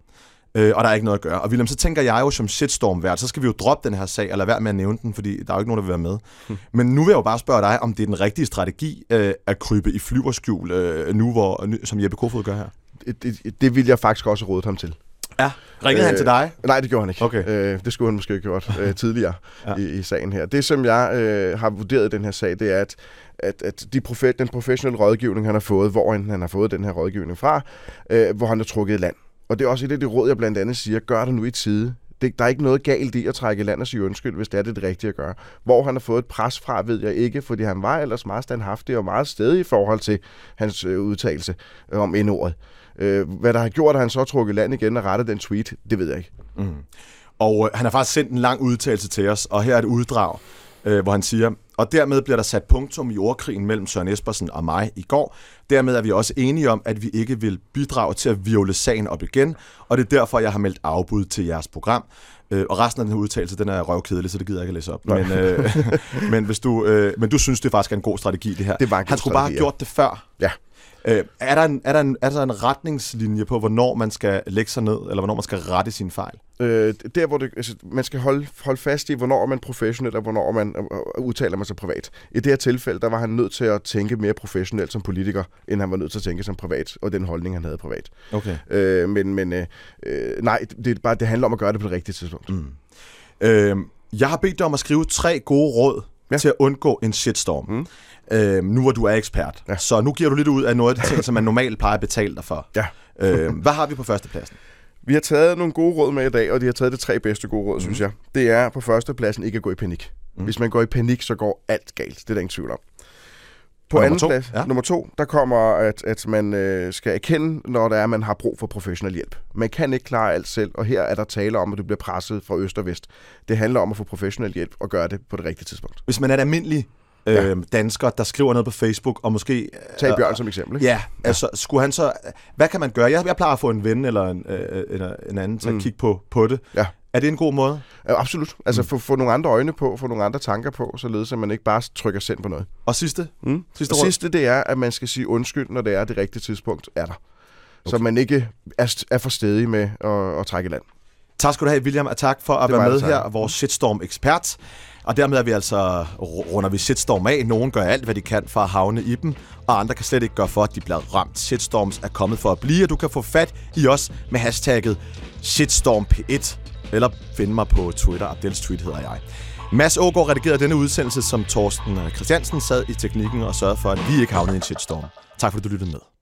Øh, 0.56 0.74
og 0.76 0.84
der 0.84 0.90
er 0.90 0.94
ikke 0.94 1.06
noget 1.06 1.18
at 1.18 1.22
gøre. 1.22 1.42
Og 1.42 1.50
William, 1.50 1.68
så 1.68 1.76
tænker 1.76 2.02
jeg 2.02 2.20
jo 2.22 2.30
som 2.30 2.48
shitstorm-vært, 2.48 3.20
så 3.20 3.28
skal 3.28 3.42
vi 3.42 3.48
jo 3.48 3.54
droppe 3.60 3.90
den 3.90 3.98
her 3.98 4.06
sag, 4.06 4.24
eller 4.24 4.36
lade 4.36 4.48
være 4.48 4.60
med 4.60 4.70
at 4.70 4.76
nævne 4.76 4.98
den, 5.02 5.14
fordi 5.14 5.44
der 5.44 5.54
er 5.54 5.58
jo 5.58 5.60
ikke 5.60 5.70
nogen, 5.70 5.78
der 5.78 5.84
vil 5.84 5.90
være 5.90 5.98
med. 5.98 6.18
Hmm. 6.48 6.58
Men 6.74 6.88
nu 6.88 7.04
vil 7.04 7.12
jeg 7.12 7.18
jo 7.18 7.22
bare 7.22 7.40
spørge 7.40 7.62
dig, 7.62 7.84
om 7.84 7.94
det 7.94 8.04
er 8.04 8.08
den 8.08 8.20
rigtige 8.20 8.46
strategi 8.46 9.04
øh, 9.10 9.34
at 9.48 9.60
krybe 9.60 9.92
i 9.92 10.00
flyverskjul, 10.00 10.72
øh, 10.72 11.16
nu 11.16 11.32
hvor, 11.32 11.66
nu, 11.66 11.78
som 11.84 12.00
Jeppe 12.00 12.18
Kofod 12.18 12.44
gør 12.44 12.56
her. 12.56 12.70
Det, 13.06 13.24
det, 13.24 13.62
det 13.62 13.76
vil 13.76 13.86
jeg 13.86 14.00
faktisk 14.00 14.28
også 14.28 14.46
rådet 14.46 14.66
ham 14.66 14.78
til. 14.78 14.96
Ja. 15.40 15.52
Ringede 15.86 16.02
øh, 16.04 16.08
han 16.08 16.16
til 16.18 16.26
dig? 16.26 16.52
Nej, 16.66 16.80
det 16.80 16.90
gjorde 16.90 17.02
han 17.04 17.10
ikke. 17.10 17.22
Okay. 17.26 17.44
Øh, 17.48 17.80
det 17.86 17.94
skulle 17.94 18.08
han 18.08 18.16
måske 18.16 18.34
have 18.34 18.42
gjort 18.42 18.80
øh, 18.80 18.96
tidligere 18.96 19.34
Ja. 19.68 19.76
i, 19.76 19.90
i 19.90 20.02
sagen 20.02 20.34
her. 20.34 20.46
Det, 20.46 20.66
som 20.66 20.86
jeg 20.86 21.12
øh, 21.16 21.60
har 21.60 21.70
vurderet 21.70 22.06
i 22.14 22.16
den 22.16 22.24
her 22.26 22.32
sag, 22.32 22.50
det 22.60 22.72
er, 22.74 22.82
at, 22.82 22.96
at, 23.40 23.62
at 23.62 23.86
de 23.94 24.02
profe- 24.08 24.32
den 24.32 24.48
professionelle 24.48 25.00
rådgivning, 25.00 25.46
han 25.46 25.56
har 25.56 25.60
fået, 25.60 25.92
hvor 25.92 26.12
han, 26.12 26.30
han 26.30 26.42
har 26.42 26.48
fået 26.48 26.72
den 26.72 26.84
her 26.84 26.92
rådgivning 26.92 27.38
fra, 27.38 27.62
øh, 28.10 28.38
hvor 28.38 28.48
han 28.48 28.60
er 28.60 28.64
trukket 28.64 28.94
i 28.94 28.98
land. 28.98 29.16
Og 29.50 29.60
det 29.60 29.66
er 29.66 29.70
også 29.70 29.86
et 29.86 29.92
af 29.92 30.00
de 30.00 30.06
råd, 30.06 30.28
jeg 30.28 30.38
blandt 30.38 30.58
andet 30.58 30.78
siger, 30.78 31.00
gør 31.00 31.26
det 31.26 31.34
nu 31.34 31.46
i 31.46 31.52
tide 31.52 31.96
det, 32.22 32.40
der 32.40 32.46
er 32.46 32.50
ikke 32.50 32.64
noget 32.64 32.84
galt 32.84 33.16
i 33.16 33.28
at 33.28 33.36
trække 33.36 33.64
land 33.64 33.82
og 33.82 33.88
sige 33.88 34.04
undskyld, 34.04 34.36
hvis 34.36 34.48
det 34.48 34.58
er 34.58 34.62
det, 34.62 34.76
det 34.76 34.84
rigtige 34.84 35.10
at 35.10 35.16
gøre. 35.16 35.34
Hvor 35.64 35.84
han 35.84 35.96
har 35.96 36.00
fået 36.00 36.20
et 36.20 36.26
pres 36.26 36.60
fra, 36.60 36.84
ved 36.86 37.02
jeg 37.02 37.16
ikke, 37.16 37.42
fordi 37.42 37.64
han 37.64 37.82
var 37.82 38.00
ellers 38.00 38.26
meget 38.26 38.44
standhaftig 38.44 38.98
og 38.98 39.06
meget 39.06 39.28
stedig 39.28 39.60
i 39.60 39.64
forhold 39.64 40.00
til 40.00 40.20
hans 40.56 40.84
øh, 40.84 41.00
udtalelse 41.00 41.56
øh, 41.94 42.00
om 42.00 42.16
indordet. 42.16 42.56
Øh, 43.00 43.30
hvad 43.30 43.54
der 43.54 43.60
har 43.60 43.70
gjort, 43.70 43.96
at 43.96 44.00
han 44.00 44.10
så 44.10 44.24
trukket 44.24 44.56
land 44.56 44.74
igen 44.74 44.98
og 44.98 45.04
rettet 45.04 45.28
den 45.28 45.40
tweet, 45.40 45.74
det 45.90 46.00
ved 46.00 46.08
jeg 46.08 46.18
ikke. 46.18 46.32
Mm. 46.58 46.76
Og 47.40 47.66
øh, 47.66 47.78
han 47.78 47.86
har 47.86 47.92
faktisk 47.92 48.14
sendt 48.14 48.32
en 48.32 48.38
lang 48.38 48.62
udtalelse 48.62 49.10
til 49.10 49.30
os, 49.30 49.46
og 49.46 49.64
her 49.64 49.76
er 49.76 49.80
et 49.80 49.86
uddrag, 49.86 50.40
øh, 50.88 51.04
hvor 51.04 51.12
han 51.12 51.22
siger, 51.22 51.52
og 51.78 51.92
dermed 51.92 52.22
bliver 52.22 52.36
der 52.36 52.44
sat 52.44 52.64
punktum 52.64 53.12
i 53.12 53.18
ordkrigen 53.18 53.66
mellem 53.66 53.88
Søren 53.88 54.08
Espersen 54.08 54.52
og 54.52 54.64
mig 54.66 54.92
i 54.96 55.02
går. 55.02 55.36
Dermed 55.70 55.96
er 55.96 56.02
vi 56.02 56.12
også 56.12 56.34
enige 56.38 56.72
om, 56.72 56.82
at 56.86 57.02
vi 57.02 57.10
ikke 57.10 57.42
vil 57.42 57.60
bidrage 57.74 58.14
til 58.14 58.30
at 58.30 58.46
viole 58.46 58.74
sagen 58.74 59.08
op 59.08 59.24
igen, 59.24 59.56
og 59.90 59.98
det 59.98 60.04
er 60.04 60.10
derfor, 60.10 60.40
jeg 60.40 60.52
har 60.52 60.60
meldt 60.60 60.80
afbud 60.84 61.26
til 61.26 61.46
jeres 61.46 61.68
program. 61.68 62.04
Øh, 62.52 62.66
og 62.70 62.80
resten 62.80 63.02
af 63.02 63.06
den 63.06 63.14
her 63.14 63.20
udtalelse, 63.20 63.58
den 63.58 63.70
er 63.70 63.82
røvkedelig, 63.82 64.32
så 64.32 64.38
det 64.38 64.48
gider 64.48 64.60
jeg 64.60 64.64
ikke 64.64 64.70
at 64.70 64.74
læse 64.74 64.94
op. 64.94 65.06
Men, 65.06 65.32
øh, 65.32 65.78
men, 66.32 66.46
hvis 66.46 66.60
du, 66.60 66.86
øh, 66.86 67.14
men 67.18 67.30
du 67.30 67.38
synes, 67.38 67.60
det 67.60 67.72
faktisk 67.72 67.92
er 67.92 67.96
en 67.96 68.02
god 68.02 68.18
strategi, 68.18 68.54
det 68.54 68.66
her. 68.66 68.78
Det 68.78 68.92
var 68.92 69.04
Han 69.08 69.18
skulle 69.18 69.34
bare 69.34 69.48
have 69.48 69.58
gjort 69.58 69.80
det 69.80 69.88
før. 69.88 70.28
Ja. 70.40 70.52
Øh, 71.06 71.24
er, 71.40 71.56
der 71.56 71.64
en, 71.64 71.82
er, 71.84 71.94
der 71.94 72.00
en, 72.00 72.18
er 72.22 72.30
der 72.30 72.44
en 72.44 72.64
retningslinje 72.64 73.46
på, 73.46 73.60
hvornår 73.60 73.96
man 73.96 74.12
skal 74.12 74.42
lægge 74.48 74.72
sig 74.72 74.84
ned, 74.84 74.98
eller 74.98 75.16
hvornår 75.16 75.36
man 75.36 75.44
skal 75.44 75.60
rette 75.60 75.92
sin 75.92 76.12
fejl? 76.12 76.34
Øh, 76.60 76.94
der, 77.16 77.28
hvor 77.28 77.38
det, 77.38 77.54
altså, 77.58 77.76
man 77.84 78.04
skal 78.04 78.20
holde, 78.20 78.48
holde 78.62 78.82
fast 78.82 79.10
i, 79.10 79.14
hvornår 79.14 79.46
man 79.46 79.60
professionel, 79.60 80.16
og 80.16 80.22
hvornår 80.22 80.52
man 80.52 80.76
øh, 80.78 81.24
udtaler 81.24 81.58
man 81.58 81.66
sig 81.66 81.76
privat. 81.76 82.10
I 82.32 82.40
det 82.40 82.46
her 82.46 82.56
tilfælde, 82.56 83.00
der 83.00 83.10
var 83.10 83.20
han 83.20 83.30
nødt 83.30 83.52
til 83.52 83.66
at 83.66 83.84
tænke 83.84 84.16
mere 84.16 84.34
professionelt 84.34 84.92
som 84.92 85.02
politiker, 85.02 85.44
end 85.68 85.82
han 85.82 85.92
var 85.92 85.98
nødt 85.98 86.12
til 86.12 86.20
at 86.20 86.24
tænke 86.24 86.44
som 86.44 86.56
privat, 86.56 86.98
og 87.02 87.12
den 87.12 87.26
holdning, 87.26 87.56
han 87.56 87.64
havde 87.64 87.78
privat. 87.78 88.10
Okay. 88.32 88.58
Øh, 88.70 89.10
men 89.10 89.36
men 89.36 89.54
øh, 89.54 89.66
nej, 90.44 90.66
det, 90.86 90.98
er 90.98 91.00
bare, 91.04 91.16
det 91.16 91.28
handler 91.28 91.46
om 91.46 91.54
at 91.54 91.60
gøre 91.60 91.74
det 91.74 91.82
på 91.82 91.88
det 91.88 91.94
rigtige 91.94 92.14
tidspunkt. 92.14 92.50
Mm. 92.50 92.66
Øh, 93.42 93.78
jeg 94.14 94.30
har 94.30 94.38
bedt 94.38 94.58
dig 94.58 94.66
om 94.66 94.74
at 94.74 94.80
skrive 94.80 95.06
tre 95.06 95.40
gode 95.40 95.74
råd 95.74 96.02
ja. 96.32 96.38
til 96.38 96.48
at 96.48 96.54
undgå 96.60 97.00
en 97.04 97.14
shitstorm. 97.14 97.66
Mm. 97.70 97.86
Øh, 98.32 98.64
nu 98.64 98.82
hvor 98.82 98.92
du 98.92 99.04
er 99.04 99.14
ekspert. 99.14 99.64
Ja. 99.68 99.78
Så 99.78 100.02
nu 100.02 100.12
giver 100.12 100.30
du 100.30 100.36
lidt 100.36 100.48
ud 100.48 100.64
af 100.64 100.78
noget 100.78 100.98
af 100.98 101.04
de 101.04 101.10
ting, 101.10 101.24
som 101.24 101.34
man 101.34 101.44
normalt 101.44 101.80
plejer 101.80 101.94
at 101.94 102.02
betale 102.02 102.36
dig 102.36 102.44
for. 102.44 102.68
Ja. 102.76 102.86
øh, 103.20 103.56
hvad 103.56 103.72
har 103.72 103.88
vi 103.88 103.96
på 103.96 104.04
førstepladsen? 104.04 104.58
Vi 105.08 105.14
har 105.14 105.20
taget 105.20 105.58
nogle 105.58 105.74
gode 105.74 105.96
råd 105.96 106.12
med 106.12 106.26
i 106.26 106.30
dag, 106.30 106.52
og 106.52 106.62
de 106.62 106.66
har 106.66 106.74
taget 106.74 106.92
de 106.92 106.98
tre 106.98 107.20
bedste 107.20 107.48
gode 107.48 107.66
råd, 107.66 107.76
mm. 107.76 107.82
synes 107.82 108.00
jeg. 108.00 108.12
Det 108.36 108.50
er 108.50 108.70
på 108.70 108.82
førstepladsen 108.82 109.44
ikke 109.44 109.56
at 109.56 109.62
gå 109.62 109.72
i 109.72 109.76
panik. 109.76 110.12
Mm. 110.38 110.44
Hvis 110.44 110.60
man 110.60 110.70
går 110.70 110.82
i 110.82 110.86
panik, 110.86 111.22
så 111.22 111.36
går 111.36 111.64
alt 111.68 111.96
galt. 111.96 112.18
Det 112.18 112.30
er 112.30 112.34
der 112.34 112.42
ingen 112.42 112.50
tvivl 112.50 112.72
om. 112.72 112.80
På 113.90 114.00
anden 114.00 114.20
to, 114.20 114.28
plads, 114.28 114.52
ja. 114.54 114.66
nummer 114.66 114.82
to, 114.82 115.10
der 115.18 115.26
kommer, 115.26 115.58
at, 115.58 116.04
at 116.04 116.28
man 116.28 116.54
øh, 116.54 116.94
skal 116.94 117.14
erkende, 117.14 117.72
når 117.72 117.90
der 117.90 117.96
er, 117.96 118.08
man 118.08 118.24
har 118.24 118.34
brug 118.34 118.60
for 118.60 118.68
professionel 118.68 119.14
hjælp. 119.14 119.36
Man 119.56 119.70
kan 119.70 119.94
ikke 119.94 120.04
klare 120.04 120.34
alt 120.34 120.48
selv, 120.48 120.72
og 120.74 120.86
her 120.86 121.02
er 121.02 121.16
der 121.16 121.24
tale 121.24 121.60
om, 121.60 121.72
at 121.72 121.78
du 121.78 121.84
bliver 121.84 121.98
presset 121.98 122.44
fra 122.44 122.58
øst 122.58 122.78
og 122.78 122.86
vest. 122.86 123.08
Det 123.48 123.58
handler 123.58 123.80
om 123.80 123.92
at 123.92 123.98
få 123.98 124.04
professionel 124.04 124.54
hjælp 124.54 124.72
og 124.80 124.90
gøre 124.90 125.08
det 125.08 125.20
på 125.30 125.38
det 125.38 125.46
rigtige 125.46 125.66
tidspunkt. 125.66 126.00
Hvis 126.06 126.20
man 126.20 126.30
er 126.30 126.34
et 126.34 126.40
almindelig 126.40 126.88
ja. 127.28 127.44
øh, 127.44 127.58
dansker, 127.72 128.10
der 128.10 128.24
skriver 128.24 128.54
noget 128.54 128.66
på 128.66 128.72
Facebook, 128.72 129.20
og 129.24 129.32
måske... 129.32 129.70
Tag 129.98 130.16
Bjørn 130.16 130.36
som 130.36 130.48
eksempel. 130.48 130.82
Ja, 130.82 131.02
altså 131.24 131.50
skulle 131.54 131.82
han 131.82 131.92
så... 131.92 132.12
Hvad 132.56 132.68
kan 132.68 132.80
man 132.80 132.90
gøre? 132.90 133.12
Jeg, 133.12 133.26
jeg 133.26 133.36
plejer 133.36 133.54
at 133.54 133.60
få 133.60 133.70
en 133.70 133.84
ven 133.84 134.06
eller 134.06 134.24
en, 134.28 134.46
øh, 134.50 134.84
eller 134.90 135.16
en 135.30 135.38
anden 135.38 135.60
til 135.60 135.72
mm. 135.72 135.78
at 135.78 135.84
kigge 135.84 135.98
på, 135.98 136.22
på 136.30 136.48
det. 136.48 136.60
Ja. 136.76 136.86
Er 137.14 137.20
det 137.20 137.28
en 137.28 137.38
god 137.38 137.54
måde? 137.54 137.82
Ja, 138.10 138.20
absolut. 138.20 138.56
Altså 138.66 138.82
mm. 138.82 138.88
få, 138.88 138.98
få 138.98 139.16
nogle 139.16 139.34
andre 139.34 139.50
øjne 139.50 139.74
på, 139.74 139.98
få 139.98 140.08
nogle 140.08 140.24
andre 140.24 140.40
tanker 140.40 140.72
på, 140.72 140.96
således 140.98 141.32
at 141.32 141.40
man 141.40 141.52
ikke 141.52 141.64
bare 141.64 141.82
trykker 141.96 142.20
send 142.20 142.44
på 142.44 142.50
noget. 142.50 142.66
Og 142.86 142.96
sidste? 142.96 143.28
Mm. 143.44 143.64
Sidste, 143.76 143.94
og 143.94 143.98
sidste, 143.98 144.30
det 144.30 144.46
er, 144.46 144.64
at 144.64 144.78
man 144.78 144.92
skal 144.92 145.08
sige 145.08 145.28
undskyld, 145.28 145.68
når 145.70 145.82
det 145.82 145.96
er 145.96 146.04
det 146.04 146.18
rigtige 146.18 146.42
tidspunkt 146.42 146.90
er 146.96 147.06
der. 147.06 147.14
Okay. 147.14 147.98
Så 147.98 147.98
man 147.98 148.18
ikke 148.18 148.50
er, 148.78 149.04
er 149.12 149.18
for 149.18 149.30
stedig 149.30 149.70
med 149.70 149.90
at, 150.00 150.40
at 150.40 150.46
trække 150.46 150.70
land. 150.70 150.82
Tak 151.40 151.54
skal 151.54 151.66
du 151.66 151.70
have, 151.70 151.84
William, 151.84 152.06
og 152.06 152.18
tak 152.18 152.42
for 152.42 152.54
at 152.54 152.70
det 152.70 152.80
være 152.80 152.90
med 152.90 153.02
her, 153.02 153.30
vores 153.30 153.52
shitstorm-ekspert. 153.52 154.58
Og 155.08 155.18
dermed 155.18 155.38
er 155.38 155.44
vi 155.44 155.52
altså, 155.52 156.06
runder 156.52 156.70
vi 156.70 156.78
shitstorm 156.78 157.28
af. 157.28 157.46
Nogen 157.46 157.72
gør 157.72 157.84
alt, 157.84 158.04
hvad 158.04 158.16
de 158.16 158.22
kan 158.22 158.44
for 158.48 158.60
at 158.60 158.70
havne 158.70 159.02
i 159.02 159.16
dem, 159.16 159.36
og 159.68 159.80
andre 159.80 159.96
kan 159.96 160.06
slet 160.06 160.24
ikke 160.24 160.36
gøre 160.36 160.48
for, 160.48 160.64
at 160.64 160.76
de 160.76 160.82
bliver 160.82 161.16
ramt. 161.16 161.40
Shitstorms 161.40 162.00
er 162.04 162.08
kommet 162.08 162.40
for 162.40 162.52
at 162.52 162.60
blive, 162.60 162.86
og 162.86 162.90
du 162.90 162.96
kan 162.96 163.10
få 163.10 163.22
fat 163.22 163.54
i 163.76 163.88
os 163.88 164.12
med 164.32 164.40
hashtagget 164.40 164.98
shitstormp1, 165.42 166.58
eller 166.94 167.10
finde 167.38 167.54
mig 167.54 167.68
på 167.68 167.92
Twitter. 167.96 168.28
Abdels 168.28 168.62
tweet 168.62 168.82
hedder 168.82 169.00
jeg. 169.00 169.20
Mads 169.72 169.98
Ågaard 169.98 170.30
redigerede 170.30 170.60
denne 170.60 170.76
udsendelse, 170.76 171.22
som 171.22 171.44
Torsten 171.44 171.98
Christiansen 172.16 172.62
sad 172.62 172.84
i 172.90 172.94
teknikken 172.94 173.42
og 173.44 173.56
sørgede 173.56 173.78
for, 173.82 173.90
at 173.90 174.00
vi 174.10 174.22
ikke 174.22 174.34
havnede 174.34 174.56
i 174.56 174.58
en 174.58 174.64
shitstorm. 174.64 175.04
Tak 175.38 175.52
fordi 175.52 175.68
du 175.68 175.70
lyttede 175.70 175.92
med. 175.92 176.17